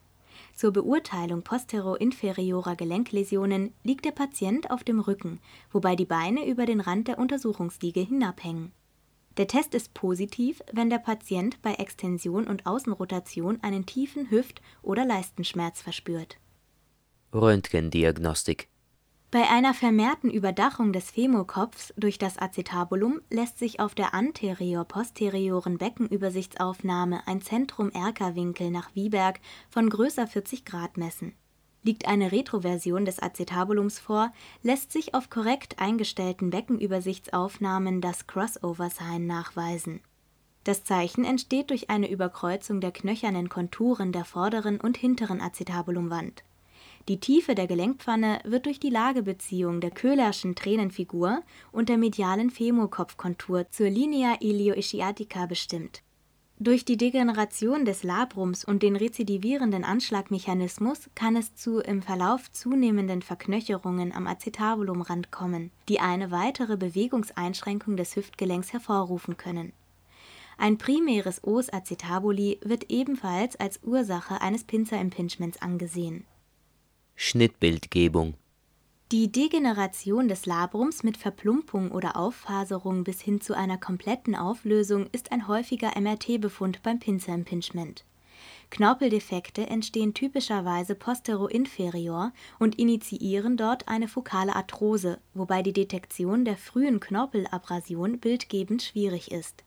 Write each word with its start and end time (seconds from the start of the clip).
zur 0.56 0.72
Beurteilung 0.72 1.44
postero-inferiorer 1.44 2.76
Gelenkläsionen 2.76 3.74
liegt 3.84 4.06
der 4.06 4.12
Patient 4.12 4.72
auf 4.72 4.84
dem 4.84 5.00
Rücken, 5.00 5.40
wobei 5.72 5.96
die 5.96 6.06
Beine 6.06 6.48
über 6.48 6.66
den 6.66 6.80
Rand 6.80 7.08
der 7.08 7.20
Untersuchungsliege 7.20 8.00
hinabhängen. 8.00 8.72
Der 9.38 9.48
Test 9.48 9.76
ist 9.76 9.94
positiv, 9.94 10.62
wenn 10.72 10.90
der 10.90 11.00
Patient 11.00 11.62
bei 11.62 11.74
Extension 11.74 12.48
und 12.48 12.66
Außenrotation 12.66 13.60
einen 13.62 13.86
tiefen 13.86 14.30
Hüft- 14.30 14.62
oder 14.82 15.06
Leistenschmerz 15.06 15.82
verspürt. 15.82 16.38
Röntgendiagnostik 17.34 18.70
Bei 19.32 19.50
einer 19.50 19.74
vermehrten 19.74 20.30
Überdachung 20.30 20.94
des 20.94 21.12
Femokopfs 21.12 21.94
durch 21.98 22.18
das 22.18 22.38
Acetabulum 22.38 23.22
lässt 23.30 23.60
sich 23.60 23.80
auf 23.80 23.96
der 23.96 24.14
anterior-posterioren 24.14 25.78
Beckenübersichtsaufnahme 25.78 27.28
ein 27.28 27.42
Zentrum-Erker-Winkel 27.42 28.72
nach 28.72 28.96
Wieberg 28.96 29.40
von 29.70 29.90
größer 29.90 30.28
40 30.28 30.64
Grad 30.64 30.98
messen. 30.98 31.34
Liegt 31.84 32.08
eine 32.08 32.32
Retroversion 32.32 33.04
des 33.04 33.22
Acetabulums 33.22 34.00
vor, 34.00 34.32
lässt 34.64 34.92
sich 34.92 35.14
auf 35.14 35.30
korrekt 35.30 35.80
eingestellten 35.80 36.50
Beckenübersichtsaufnahmen 36.50 38.02
das 38.02 38.28
Crossover-Sign 38.28 39.26
nachweisen. 39.26 40.02
Das 40.64 40.84
Zeichen 40.84 41.26
entsteht 41.26 41.72
durch 41.72 41.90
eine 41.90 42.10
Überkreuzung 42.10 42.80
der 42.80 42.92
knöchernen 42.92 43.50
Konturen 43.50 44.12
der 44.12 44.26
vorderen 44.26 44.80
und 44.80 44.98
hinteren 44.98 45.42
Acetabulumwand 45.42 46.44
die 47.08 47.20
Tiefe 47.20 47.54
der 47.54 47.68
Gelenkpfanne 47.68 48.40
wird 48.46 48.66
durch 48.66 48.80
die 48.80 48.90
Lagebeziehung 48.90 49.80
der 49.80 49.92
Köhlerschen 49.92 50.56
Tränenfigur 50.56 51.44
und 51.72 51.88
der 51.88 52.00
medialen 52.00 52.50
Femokopfkontur 52.50 53.70
zur 53.70 53.90
Linea 53.90 54.38
ilioischiatica 54.40 55.46
bestimmt. 55.46 56.02
Durch 56.58 56.84
die 56.84 56.98
Degeneration 56.98 57.86
des 57.86 58.04
Labrums 58.04 58.66
und 58.66 58.82
den 58.82 58.96
rezidivierenden 58.96 59.84
Anschlagmechanismus 59.84 61.10
kann 61.14 61.36
es 61.36 61.54
zu 61.54 61.80
im 61.80 62.02
Verlauf 62.02 62.52
zunehmenden 62.52 63.22
Verknöcherungen 63.22 64.12
am 64.12 64.26
Acetabulumrand 64.26 65.32
kommen, 65.32 65.70
die 65.90 66.00
eine 66.00 66.32
weitere 66.32 66.76
Bewegungseinschränkung 66.76 67.98
des 67.98 68.16
Hüftgelenks 68.16 68.74
hervorrufen 68.74 69.38
können. 69.38 69.74
Ein 70.58 70.80
primäres 70.80 71.44
Os 71.44 71.72
acetabuli 71.72 72.60
wird 72.64 72.90
ebenfalls 72.90 73.58
als 73.58 73.82
Ursache 73.84 74.42
eines 74.42 74.64
Pinzerimpingements 74.64 75.62
angesehen 75.62 76.26
Schnittbildgebung 77.18 78.34
Die 79.14 79.32
Degeneration 79.32 80.28
des 80.28 80.46
Labrums 80.46 81.02
mit 81.02 81.16
Verplumpung 81.16 81.92
oder 81.92 82.18
Auffaserung 82.18 83.06
bis 83.06 83.22
hin 83.22 83.40
zu 83.40 83.56
einer 83.56 83.78
kompletten 83.78 84.36
Auflösung 84.36 85.08
ist 85.14 85.32
ein 85.32 85.48
häufiger 85.48 85.94
MRT-Befund 86.00 86.84
beim 86.84 87.00
Pinzerimpingement. 87.00 88.04
Knorpeldefekte 88.70 89.66
entstehen 89.68 90.14
typischerweise 90.14 90.94
postero-inferior 90.94 92.34
und 92.60 92.78
initiieren 92.78 93.56
dort 93.56 93.88
eine 93.88 94.10
fokale 94.10 94.54
Arthrose, 94.54 95.20
wobei 95.34 95.62
die 95.62 95.74
Detektion 95.74 96.44
der 96.44 96.58
frühen 96.58 97.00
Knorpelabrasion 97.00 98.20
bildgebend 98.20 98.84
schwierig 98.84 99.32
ist 99.32 99.64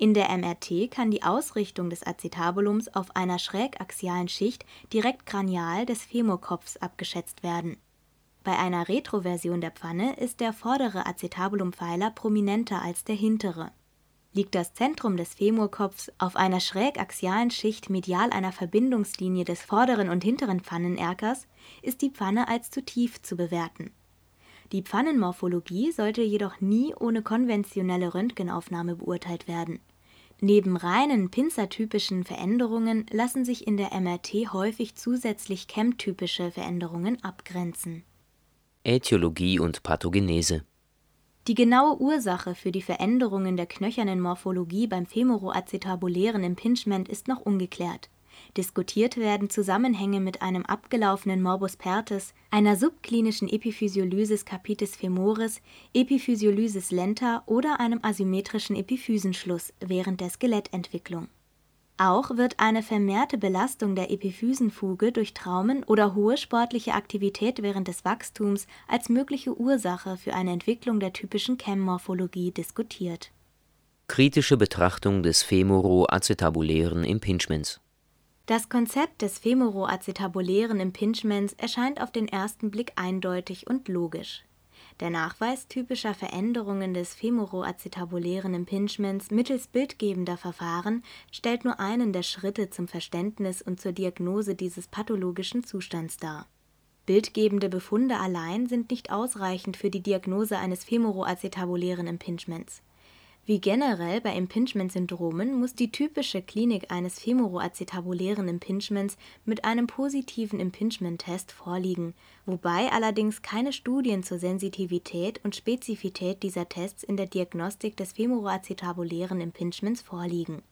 in 0.00 0.14
der 0.14 0.34
MRT 0.34 0.90
kann 0.90 1.10
die 1.10 1.24
Ausrichtung 1.24 1.90
des 1.90 2.06
Acetabulums 2.06 2.88
auf 2.94 3.14
einer 3.14 3.38
schrägaxialen 3.38 4.28
Schicht 4.28 4.64
direkt 4.94 5.26
kranial 5.26 5.84
des 5.84 6.04
Femokopfs 6.04 6.78
abgeschätzt 6.78 7.42
werden. 7.42 7.76
Bei 8.42 8.58
einer 8.58 8.88
Retroversion 8.88 9.60
der 9.60 9.72
Pfanne 9.72 10.16
ist 10.16 10.40
der 10.40 10.54
vordere 10.54 11.04
Acetabulumpfeiler 11.04 12.12
prominenter 12.12 12.80
als 12.80 13.04
der 13.04 13.14
hintere. 13.14 13.72
Liegt 14.32 14.54
das 14.54 14.72
Zentrum 14.72 15.18
des 15.18 15.34
Femorkopfs 15.34 16.10
auf 16.16 16.34
einer 16.34 16.60
schrägaxialen 16.60 17.50
Schicht 17.50 17.90
medial 17.90 18.30
einer 18.30 18.52
Verbindungslinie 18.52 19.44
des 19.44 19.60
vorderen 19.60 20.08
und 20.08 20.24
hinteren 20.24 20.60
Pfannenerkers, 20.60 21.46
ist 21.82 22.00
die 22.00 22.10
Pfanne 22.10 22.48
als 22.48 22.70
zu 22.70 22.82
tief 22.82 23.20
zu 23.20 23.36
bewerten. 23.36 23.90
Die 24.72 24.82
Pfannenmorphologie 24.82 25.92
sollte 25.92 26.22
jedoch 26.22 26.62
nie 26.62 26.94
ohne 26.94 27.22
konventionelle 27.22 28.14
Röntgenaufnahme 28.14 28.94
beurteilt 28.94 29.46
werden 29.46 29.80
Neben 30.42 30.76
reinen 30.76 31.30
pinzertypischen 31.30 32.24
Veränderungen 32.24 33.04
lassen 33.10 33.44
sich 33.44 33.66
in 33.66 33.76
der 33.76 33.92
MRT 33.98 34.52
häufig 34.52 34.94
zusätzlich 34.94 35.66
chemtypische 35.70 36.50
Veränderungen 36.50 37.22
abgrenzen. 37.22 38.04
Äthiologie 38.82 39.58
und 39.58 39.82
Pathogenese 39.82 40.64
Die 41.46 41.54
genaue 41.54 42.00
Ursache 42.00 42.54
für 42.54 42.72
die 42.72 42.80
Veränderungen 42.80 43.58
der 43.58 43.66
knöchernen 43.66 44.20
Morphologie 44.20 44.86
beim 44.86 45.04
femoroacetabulären 45.04 46.42
Impingement 46.42 47.08
ist 47.10 47.28
noch 47.28 47.40
ungeklärt 47.40 48.08
Diskutiert 48.56 49.16
werden 49.16 49.48
Zusammenhänge 49.48 50.20
mit 50.20 50.42
einem 50.42 50.64
abgelaufenen 50.66 51.40
Morbus 51.40 51.76
Pertes, 51.76 52.34
einer 52.50 52.76
subklinischen 52.76 53.48
Epiphysiolysis 53.48 54.44
capitis 54.44 54.96
femoris, 54.96 55.60
Epiphysiolysis 55.94 56.90
lenta 56.90 57.44
oder 57.46 57.78
einem 57.78 58.00
asymmetrischen 58.02 58.74
Epiphysenschluss 58.74 59.72
während 59.78 60.20
der 60.20 60.30
Skelettentwicklung. 60.30 61.28
Auch 61.96 62.36
wird 62.36 62.58
eine 62.58 62.82
vermehrte 62.82 63.36
Belastung 63.36 63.94
der 63.94 64.10
Epiphysenfuge 64.10 65.12
durch 65.12 65.34
Traumen 65.34 65.84
oder 65.84 66.14
hohe 66.14 66.38
sportliche 66.38 66.94
Aktivität 66.94 67.62
während 67.62 67.88
des 67.88 68.06
Wachstums 68.06 68.66
als 68.88 69.10
mögliche 69.10 69.54
Ursache 69.60 70.16
für 70.16 70.32
eine 70.32 70.50
Entwicklung 70.50 70.98
der 70.98 71.12
typischen 71.12 71.58
Chem-Morphologie 71.58 72.52
diskutiert. 72.52 73.30
Kritische 74.08 74.56
Betrachtung 74.56 75.22
des 75.22 75.42
femoroacetabulären 75.42 77.04
Impingements 77.04 77.80
das 78.50 78.68
Konzept 78.68 79.22
des 79.22 79.38
femoroacetabulären 79.38 80.80
Impingements 80.80 81.52
erscheint 81.52 82.00
auf 82.00 82.10
den 82.10 82.26
ersten 82.26 82.72
Blick 82.72 82.90
eindeutig 82.96 83.68
und 83.68 83.86
logisch. 83.86 84.42
Der 84.98 85.08
Nachweis 85.08 85.68
typischer 85.68 86.14
Veränderungen 86.14 86.92
des 86.92 87.14
femoroacetabulären 87.14 88.52
Impingements 88.54 89.30
mittels 89.30 89.68
bildgebender 89.68 90.36
Verfahren 90.36 91.04
stellt 91.30 91.64
nur 91.64 91.78
einen 91.78 92.12
der 92.12 92.24
Schritte 92.24 92.70
zum 92.70 92.88
Verständnis 92.88 93.62
und 93.62 93.80
zur 93.80 93.92
Diagnose 93.92 94.56
dieses 94.56 94.88
pathologischen 94.88 95.62
Zustands 95.62 96.16
dar. 96.16 96.48
Bildgebende 97.06 97.68
Befunde 97.68 98.18
allein 98.18 98.66
sind 98.66 98.90
nicht 98.90 99.12
ausreichend 99.12 99.76
für 99.76 99.90
die 99.90 100.02
Diagnose 100.02 100.58
eines 100.58 100.82
femoroacetabulären 100.82 102.08
Impingements 102.08 102.82
wie 103.50 103.60
generell 103.60 104.20
bei 104.20 104.32
Impingement-Syndromen 104.36 105.58
muss 105.58 105.74
die 105.74 105.90
typische 105.90 106.40
Klinik 106.40 106.92
eines 106.92 107.18
femoroacetabulären 107.18 108.46
Impingements 108.46 109.16
mit 109.44 109.64
einem 109.64 109.88
positiven 109.88 110.60
Impingement-Test 110.60 111.50
vorliegen, 111.50 112.14
wobei 112.46 112.92
allerdings 112.92 113.42
keine 113.42 113.72
Studien 113.72 114.22
zur 114.22 114.38
Sensitivität 114.38 115.40
und 115.42 115.56
Spezifität 115.56 116.44
dieser 116.44 116.68
Tests 116.68 117.02
in 117.02 117.16
der 117.16 117.26
Diagnostik 117.26 117.96
des 117.96 118.12
femoroacetabulären 118.12 119.40
Impingements 119.40 120.00
vorliegen 120.00 120.62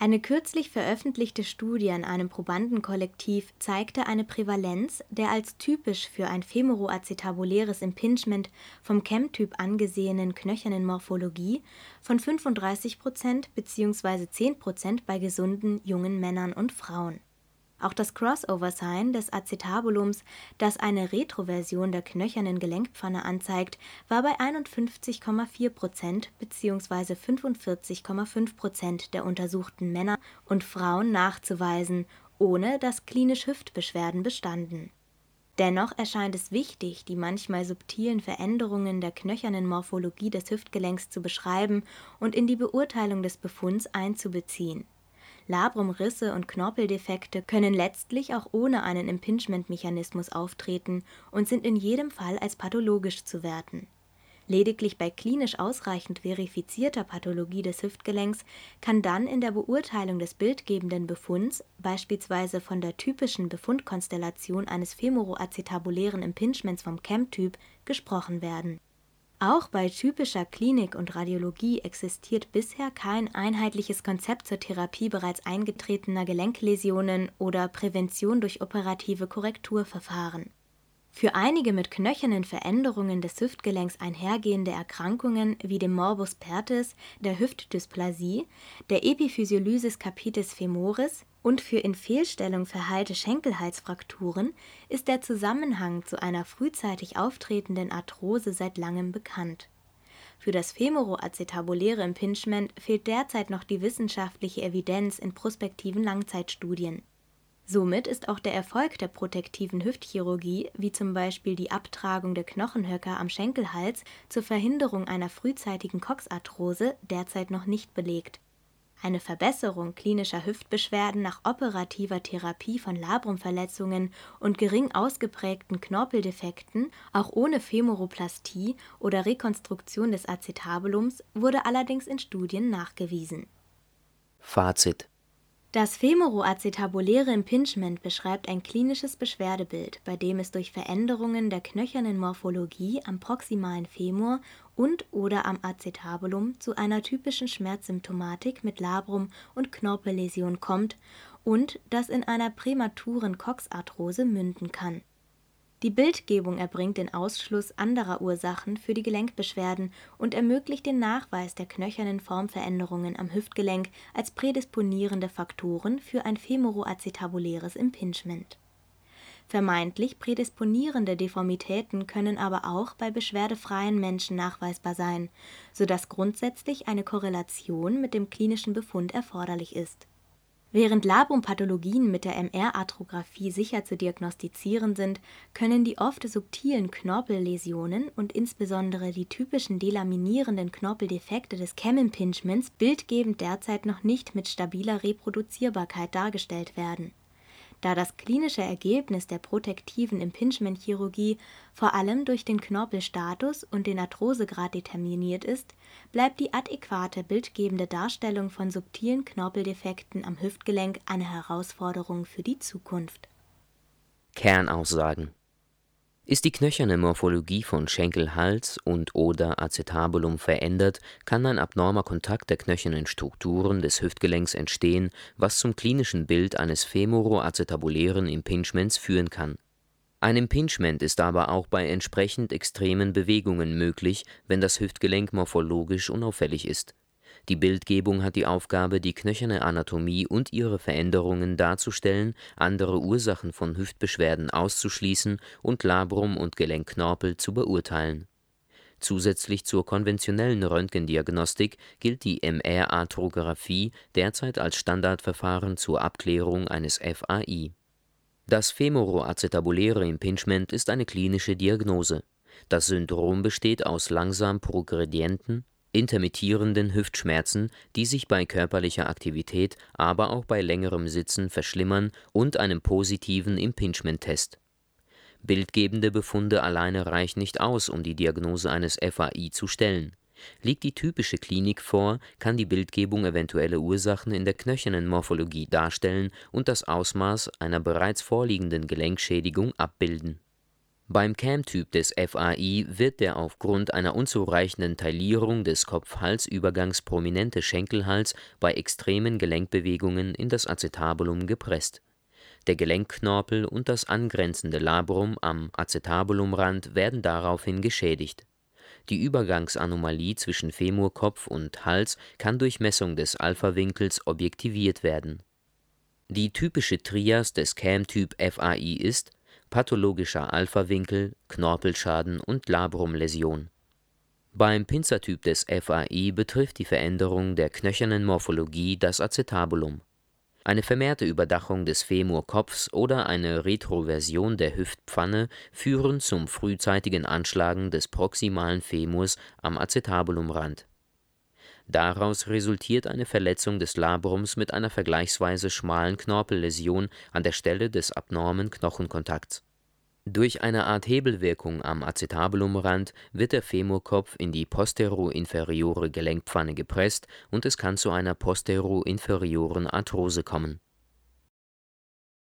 eine 0.00 0.20
kürzlich 0.20 0.70
veröffentlichte 0.70 1.42
Studie 1.42 1.90
an 1.90 2.04
einem 2.04 2.28
Probandenkollektiv 2.28 3.52
zeigte 3.58 4.06
eine 4.06 4.22
Prävalenz 4.22 5.02
der 5.10 5.30
als 5.30 5.58
typisch 5.58 6.08
für 6.08 6.28
ein 6.28 6.44
femoroacetabuläres 6.44 7.82
Impingement 7.82 8.48
vom 8.82 9.02
Chem-Typ 9.02 9.58
angesehenen 9.58 10.34
knöchernen 10.34 10.84
Morphologie 10.84 11.62
von 12.00 12.20
35% 12.20 13.46
bzw. 13.56 14.26
10% 14.32 15.00
bei 15.04 15.18
gesunden 15.18 15.80
jungen 15.84 16.20
Männern 16.20 16.52
und 16.52 16.70
Frauen 16.70 17.20
auch 17.80 17.92
das 17.92 18.14
Crossover-Sign 18.14 19.12
des 19.12 19.32
Acetabulums, 19.32 20.24
das 20.58 20.76
eine 20.76 21.12
Retroversion 21.12 21.92
der 21.92 22.02
knöchernen 22.02 22.58
Gelenkpfanne 22.58 23.24
anzeigt, 23.24 23.78
war 24.08 24.22
bei 24.22 24.38
51,4 24.38 25.70
Prozent 25.70 26.30
bzw. 26.38 27.14
45,5 27.14 28.56
Prozent 28.56 29.14
der 29.14 29.24
untersuchten 29.24 29.92
Männer 29.92 30.18
und 30.44 30.64
Frauen 30.64 31.12
nachzuweisen, 31.12 32.06
ohne 32.38 32.78
dass 32.78 33.06
klinisch 33.06 33.46
Hüftbeschwerden 33.46 34.22
bestanden. 34.22 34.90
Dennoch 35.58 35.90
erscheint 35.98 36.36
es 36.36 36.52
wichtig, 36.52 37.04
die 37.04 37.16
manchmal 37.16 37.64
subtilen 37.64 38.20
Veränderungen 38.20 39.00
der 39.00 39.10
knöchernen 39.10 39.66
Morphologie 39.66 40.30
des 40.30 40.50
Hüftgelenks 40.50 41.10
zu 41.10 41.20
beschreiben 41.20 41.82
und 42.20 42.36
in 42.36 42.46
die 42.46 42.54
Beurteilung 42.54 43.24
des 43.24 43.36
Befunds 43.36 43.92
einzubeziehen 43.92 44.86
Labrumrisse 45.48 46.34
und 46.34 46.46
Knorpeldefekte 46.46 47.42
können 47.42 47.74
letztlich 47.74 48.34
auch 48.34 48.46
ohne 48.52 48.82
einen 48.82 49.08
Impingement-Mechanismus 49.08 50.30
auftreten 50.30 51.02
und 51.30 51.48
sind 51.48 51.66
in 51.66 51.74
jedem 51.74 52.10
Fall 52.10 52.38
als 52.38 52.54
pathologisch 52.54 53.24
zu 53.24 53.42
werten. 53.42 53.86
Lediglich 54.46 54.96
bei 54.96 55.10
klinisch 55.10 55.58
ausreichend 55.58 56.20
verifizierter 56.20 57.04
Pathologie 57.04 57.62
des 57.62 57.82
Hüftgelenks 57.82 58.44
kann 58.80 59.02
dann 59.02 59.26
in 59.26 59.40
der 59.40 59.50
Beurteilung 59.50 60.18
des 60.18 60.34
bildgebenden 60.34 61.06
Befunds, 61.06 61.64
beispielsweise 61.78 62.60
von 62.60 62.80
der 62.80 62.96
typischen 62.96 63.48
Befundkonstellation 63.48 64.68
eines 64.68 64.94
femoroacetabulären 64.94 66.22
Impingements 66.22 66.82
vom 66.82 67.02
CAM-Typ, 67.02 67.58
gesprochen 67.84 68.40
werden 68.40 68.80
auch 69.40 69.68
bei 69.68 69.88
typischer 69.88 70.44
Klinik 70.44 70.94
und 70.94 71.14
Radiologie 71.14 71.80
existiert 71.80 72.50
bisher 72.50 72.90
kein 72.90 73.34
einheitliches 73.34 74.02
Konzept 74.02 74.48
zur 74.48 74.58
Therapie 74.58 75.08
bereits 75.08 75.46
eingetretener 75.46 76.24
Gelenkläsionen 76.24 77.30
oder 77.38 77.68
Prävention 77.68 78.40
durch 78.40 78.60
operative 78.60 79.26
Korrekturverfahren. 79.26 80.50
Für 81.10 81.34
einige 81.34 81.72
mit 81.72 81.90
knöchernen 81.90 82.44
Veränderungen 82.44 83.20
des 83.20 83.40
Hüftgelenks 83.40 84.00
einhergehende 84.00 84.70
Erkrankungen 84.70 85.56
wie 85.62 85.78
dem 85.78 85.92
Morbus 85.92 86.34
Pertis, 86.36 86.94
der 87.18 87.38
Hüftdysplasie, 87.38 88.46
der 88.88 89.04
Epiphysiolysis 89.04 89.98
capitis 89.98 90.54
femoris 90.54 91.24
und 91.42 91.60
für 91.60 91.78
in 91.78 91.94
Fehlstellung 91.94 92.66
verheilte 92.66 93.14
Schenkelhalsfrakturen 93.14 94.54
ist 94.88 95.08
der 95.08 95.20
Zusammenhang 95.20 96.04
zu 96.04 96.22
einer 96.22 96.44
frühzeitig 96.44 97.16
auftretenden 97.16 97.90
Arthrose 97.90 98.52
seit 98.52 98.78
langem 98.78 99.12
bekannt. 99.12 99.68
Für 100.38 100.52
das 100.52 100.70
femoroacetabuläre 100.70 102.04
Impingement 102.04 102.72
fehlt 102.78 103.06
derzeit 103.08 103.50
noch 103.50 103.64
die 103.64 103.80
wissenschaftliche 103.80 104.62
Evidenz 104.62 105.18
in 105.18 105.34
prospektiven 105.34 106.04
Langzeitstudien 106.04 107.02
Somit 107.70 108.06
ist 108.06 108.30
auch 108.30 108.38
der 108.38 108.54
Erfolg 108.54 108.96
der 108.96 109.08
protektiven 109.08 109.84
Hüftchirurgie, 109.84 110.70
wie 110.78 110.90
zum 110.90 111.12
Beispiel 111.12 111.54
die 111.54 111.70
Abtragung 111.70 112.34
der 112.34 112.44
Knochenhöcker 112.44 113.20
am 113.20 113.28
Schenkelhals 113.28 114.04
zur 114.30 114.42
Verhinderung 114.42 115.06
einer 115.06 115.28
frühzeitigen 115.28 116.00
Coxarthrose, 116.00 116.96
derzeit 117.02 117.50
noch 117.50 117.66
nicht 117.66 117.92
belegt. 117.92 118.40
Eine 119.02 119.20
Verbesserung 119.20 119.94
klinischer 119.94 120.46
Hüftbeschwerden 120.46 121.20
nach 121.20 121.42
operativer 121.44 122.22
Therapie 122.22 122.78
von 122.78 122.96
Labrumverletzungen 122.96 124.14
und 124.40 124.56
gering 124.56 124.92
ausgeprägten 124.92 125.82
Knorpeldefekten, 125.82 126.90
auch 127.12 127.28
ohne 127.32 127.60
Femoroplastie 127.60 128.76
oder 128.98 129.26
Rekonstruktion 129.26 130.10
des 130.10 130.26
Acetabulums, 130.26 131.22
wurde 131.34 131.66
allerdings 131.66 132.06
in 132.06 132.18
Studien 132.18 132.70
nachgewiesen. 132.70 133.46
Fazit 134.38 135.10
das 135.72 135.98
femoroacetabuläre 135.98 137.30
Impingement 137.30 138.02
beschreibt 138.02 138.48
ein 138.48 138.62
klinisches 138.62 139.16
Beschwerdebild, 139.16 140.00
bei 140.04 140.16
dem 140.16 140.38
es 140.38 140.50
durch 140.50 140.72
Veränderungen 140.72 141.50
der 141.50 141.60
knöchernen 141.60 142.18
Morphologie 142.18 143.02
am 143.04 143.20
proximalen 143.20 143.84
Femur 143.84 144.40
und/oder 144.76 145.44
am 145.44 145.58
Acetabulum 145.60 146.58
zu 146.58 146.76
einer 146.76 147.02
typischen 147.02 147.48
Schmerzsymptomatik 147.48 148.64
mit 148.64 148.80
Labrum 148.80 149.28
und 149.54 149.70
Knorpelläsion 149.70 150.58
kommt 150.58 150.96
und 151.44 151.80
das 151.90 152.08
in 152.08 152.24
einer 152.24 152.48
prämaturen 152.48 153.36
Coxarthrose 153.36 154.24
münden 154.24 154.72
kann 154.72 155.02
die 155.84 155.90
Bildgebung 155.90 156.58
erbringt 156.58 156.96
den 156.96 157.14
Ausschluss 157.14 157.70
anderer 157.78 158.20
Ursachen 158.20 158.76
für 158.76 158.94
die 158.94 159.04
Gelenkbeschwerden 159.04 159.92
und 160.18 160.34
ermöglicht 160.34 160.86
den 160.86 160.98
Nachweis 160.98 161.54
der 161.54 161.66
knöchernen 161.66 162.18
Formveränderungen 162.18 163.16
am 163.16 163.32
Hüftgelenk 163.32 163.90
als 164.12 164.32
prädisponierende 164.32 165.28
Faktoren 165.28 166.00
für 166.00 166.24
ein 166.24 166.36
femoroacetabuläres 166.36 167.76
Impingement. 167.76 168.58
Vermeintlich 169.46 170.18
prädisponierende 170.18 171.16
Deformitäten 171.16 172.08
können 172.08 172.38
aber 172.38 172.64
auch 172.64 172.94
bei 172.94 173.12
beschwerdefreien 173.12 174.00
Menschen 174.00 174.36
nachweisbar 174.36 174.96
sein, 174.96 175.30
so 175.72 175.86
dass 175.86 176.08
grundsätzlich 176.08 176.88
eine 176.88 177.04
Korrelation 177.04 178.00
mit 178.00 178.14
dem 178.14 178.30
klinischen 178.30 178.72
Befund 178.72 179.14
erforderlich 179.14 179.76
ist 179.76 180.07
Während 180.70 181.06
Labrumpathologien 181.06 182.10
mit 182.10 182.26
der 182.26 182.36
MR-Arthrographie 182.36 183.50
sicher 183.50 183.86
zu 183.86 183.96
diagnostizieren 183.96 184.94
sind, 184.96 185.18
können 185.54 185.82
die 185.82 185.96
oft 185.96 186.28
subtilen 186.28 186.90
Knorpelläsionen 186.90 188.10
und 188.16 188.32
insbesondere 188.32 189.12
die 189.12 189.26
typischen 189.26 189.78
delaminierenden 189.78 190.70
Knorpeldefekte 190.70 191.56
des 191.56 191.74
Cam-Impingements 191.74 192.68
bildgebend 192.70 193.40
derzeit 193.40 193.86
noch 193.86 194.02
nicht 194.02 194.34
mit 194.34 194.46
stabiler 194.46 195.02
Reproduzierbarkeit 195.02 196.14
dargestellt 196.14 196.76
werden 196.76 197.12
da 197.80 197.94
das 197.94 198.16
klinische 198.16 198.62
Ergebnis 198.62 199.26
der 199.26 199.38
protektiven 199.38 200.20
Impingement-Chirurgie 200.20 201.38
vor 201.72 201.94
allem 201.94 202.24
durch 202.24 202.44
den 202.44 202.60
Knorpelstatus 202.60 203.64
und 203.64 203.86
den 203.86 203.98
Arthrosegrad 203.98 204.74
determiniert 204.74 205.44
ist, 205.44 205.74
bleibt 206.10 206.40
die 206.40 206.52
adäquate 206.52 207.22
bildgebende 207.22 207.86
Darstellung 207.86 208.50
von 208.50 208.70
subtilen 208.70 209.24
Knorpeldefekten 209.24 210.24
am 210.24 210.40
Hüftgelenk 210.40 211.00
eine 211.06 211.30
Herausforderung 211.30 212.24
für 212.24 212.42
die 212.42 212.58
Zukunft. 212.58 213.28
Kernaussagen 214.34 215.32
ist 216.28 216.44
die 216.44 216.52
knöcherne 216.52 216.98
Morphologie 216.98 217.62
von 217.62 217.88
Schenkel-Hals 217.88 218.76
und/oder 218.84 219.62
Acetabulum 219.62 220.38
verändert, 220.38 221.00
kann 221.24 221.46
ein 221.46 221.58
abnormer 221.58 222.02
Kontakt 222.02 222.50
der 222.50 222.58
knöchernen 222.58 223.06
Strukturen 223.06 223.80
des 223.80 224.02
Hüftgelenks 224.02 224.52
entstehen, 224.52 225.08
was 225.38 225.58
zum 225.58 225.74
klinischen 225.74 226.26
Bild 226.26 226.58
eines 226.58 226.84
femoroacetabulären 226.84 228.28
Impingements 228.28 228.98
führen 228.98 229.30
kann. 229.30 229.56
Ein 230.20 230.36
Impingement 230.36 231.02
ist 231.02 231.18
aber 231.20 231.48
auch 231.48 231.66
bei 231.66 231.88
entsprechend 231.88 232.52
extremen 232.52 233.14
Bewegungen 233.14 233.78
möglich, 233.78 234.26
wenn 234.46 234.60
das 234.60 234.80
Hüftgelenk 234.80 235.32
morphologisch 235.32 236.10
unauffällig 236.10 236.68
ist 236.68 236.94
die 237.48 237.56
Bildgebung 237.56 238.22
hat 238.22 238.36
die 238.36 238.44
Aufgabe, 238.44 239.00
die 239.00 239.14
knöcherne 239.14 239.62
Anatomie 239.62 240.26
und 240.26 240.52
ihre 240.52 240.78
Veränderungen 240.78 241.56
darzustellen, 241.56 242.34
andere 242.56 243.00
Ursachen 243.00 243.52
von 243.54 243.76
Hüftbeschwerden 243.76 244.50
auszuschließen 244.50 245.40
und 245.62 245.82
Labrum 245.82 246.36
und 246.36 246.56
Gelenkknorpel 246.56 247.38
zu 247.38 247.54
beurteilen. 247.54 248.26
Zusätzlich 249.00 249.64
zur 249.64 249.86
konventionellen 249.86 250.62
Röntgendiagnostik 250.62 251.78
gilt 252.00 252.24
die 252.24 252.42
MR-Arthrographie 252.42 253.92
derzeit 254.14 254.58
als 254.58 254.76
Standardverfahren 254.76 255.76
zur 255.76 256.02
Abklärung 256.02 256.68
eines 256.68 256.98
FAI. 256.98 257.72
Das 258.46 258.70
femoroacetabuläre 258.72 260.06
Impingement 260.06 260.72
ist 260.72 260.90
eine 260.90 261.06
klinische 261.06 261.54
Diagnose. 261.54 262.24
Das 262.68 262.86
Syndrom 262.86 263.42
besteht 263.42 263.86
aus 263.86 264.10
langsam 264.10 264.58
progredienten 264.60 265.64
intermittierenden 265.92 266.94
Hüftschmerzen, 266.94 267.70
die 267.96 268.06
sich 268.06 268.28
bei 268.28 268.44
körperlicher 268.44 269.08
Aktivität, 269.08 269.76
aber 269.94 270.30
auch 270.30 270.44
bei 270.44 270.60
längerem 270.60 271.08
Sitzen 271.08 271.50
verschlimmern 271.50 272.12
und 272.32 272.58
einem 272.58 272.80
positiven 272.80 273.58
Impingement-Test. 273.58 274.58
Bildgebende 275.42 276.10
Befunde 276.10 276.62
alleine 276.62 277.06
reichen 277.06 277.38
nicht 277.38 277.60
aus, 277.60 277.88
um 277.88 278.02
die 278.02 278.14
Diagnose 278.14 278.70
eines 278.70 278.98
FAI 279.00 279.50
zu 279.52 279.66
stellen. 279.66 280.14
Liegt 280.62 280.84
die 280.84 280.94
typische 280.94 281.36
Klinik 281.36 281.80
vor, 281.80 282.18
kann 282.38 282.56
die 282.56 282.66
Bildgebung 282.66 283.24
eventuelle 283.24 283.80
Ursachen 283.80 284.32
in 284.32 284.44
der 284.44 284.54
knöchernen 284.54 285.06
Morphologie 285.06 285.66
darstellen 285.66 286.30
und 286.52 286.68
das 286.68 286.84
Ausmaß 286.84 287.50
einer 287.60 287.80
bereits 287.80 288.22
vorliegenden 288.22 288.86
Gelenkschädigung 288.86 289.72
abbilden 289.78 290.40
beim 291.08 291.36
Cam-Typ 291.36 291.90
des 291.92 292.14
FAI 292.14 292.84
wird 292.86 293.20
der 293.20 293.36
aufgrund 293.36 293.94
einer 293.94 294.14
unzureichenden 294.14 294.98
Taillierung 294.98 295.64
des 295.64 295.86
Kopf-Hals-Übergangs 295.86 297.00
prominente 297.00 297.62
Schenkelhals 297.62 298.34
bei 298.60 298.74
extremen 298.74 299.38
Gelenkbewegungen 299.38 300.34
in 300.34 300.50
das 300.50 300.66
Acetabulum 300.66 301.46
gepresst. 301.46 302.02
Der 302.66 302.76
Gelenkknorpel 302.76 303.64
und 303.64 303.88
das 303.88 304.04
angrenzende 304.04 304.78
Labrum 304.78 305.36
am 305.40 305.70
Acetabulumrand 305.72 306.94
werden 306.94 307.22
daraufhin 307.22 307.80
geschädigt. 307.80 308.44
Die 309.08 309.22
Übergangsanomalie 309.22 310.34
zwischen 310.34 310.70
Femurkopf 310.70 311.46
und 311.46 311.86
Hals 311.86 312.18
kann 312.36 312.58
durch 312.58 312.80
Messung 312.80 313.16
des 313.16 313.36
Alpha-Winkels 313.36 314.26
objektiviert 314.26 315.02
werden. 315.02 315.42
Die 316.28 316.52
typische 316.52 317.02
Trias 317.02 317.54
des 317.54 317.74
Cam-Typ 317.74 318.34
FAI 318.38 318.98
ist 319.00 319.30
pathologischer 319.70 320.52
Alpha-Winkel, 320.52 321.36
Knorpelschaden 321.48 322.40
und 322.40 322.68
Labrumläsion. 322.68 323.70
Beim 324.52 324.86
Pinzertyp 324.86 325.42
des 325.42 325.64
FAI 325.68 326.32
betrifft 326.34 326.78
die 326.78 326.84
Veränderung 326.84 327.54
der 327.54 327.70
knöchernen 327.70 328.24
Morphologie 328.24 328.96
das 328.96 329.20
Acetabulum. 329.20 330.00
Eine 330.64 330.82
vermehrte 330.82 331.24
Überdachung 331.24 331.86
des 331.86 332.02
Femurkopfs 332.02 332.92
oder 332.92 333.26
eine 333.26 333.64
Retroversion 333.64 334.56
der 334.56 334.76
Hüftpfanne 334.76 335.48
führen 335.70 336.18
zum 336.18 336.48
frühzeitigen 336.48 337.24
Anschlagen 337.24 337.92
des 337.92 338.08
proximalen 338.08 338.80
Femurs 338.80 339.36
am 339.62 339.78
Acetabulumrand. 339.78 340.87
Daraus 341.88 342.48
resultiert 342.48 343.06
eine 343.06 343.24
Verletzung 343.24 343.78
des 343.78 343.96
Labrums 343.96 344.56
mit 344.56 344.74
einer 344.74 344.90
vergleichsweise 344.90 345.70
schmalen 345.70 346.18
Knorpelläsion 346.18 347.08
an 347.32 347.42
der 347.42 347.52
Stelle 347.52 347.88
des 347.88 348.12
abnormen 348.12 348.70
Knochenkontakts. 348.70 349.64
Durch 350.26 350.62
eine 350.62 350.84
Art 350.84 351.06
Hebelwirkung 351.06 351.82
am 351.82 352.02
Acetabulumrand 352.02 353.14
wird 353.32 353.52
der 353.52 353.62
Femurkopf 353.62 354.36
in 354.38 354.52
die 354.52 354.66
postero-inferiore 354.66 356.10
Gelenkpfanne 356.10 356.74
gepresst 356.74 357.26
und 357.50 357.64
es 357.64 357.78
kann 357.78 357.96
zu 357.96 358.10
einer 358.10 358.34
postero-inferioren 358.34 359.86
Arthrose 359.86 360.42
kommen 360.42 360.80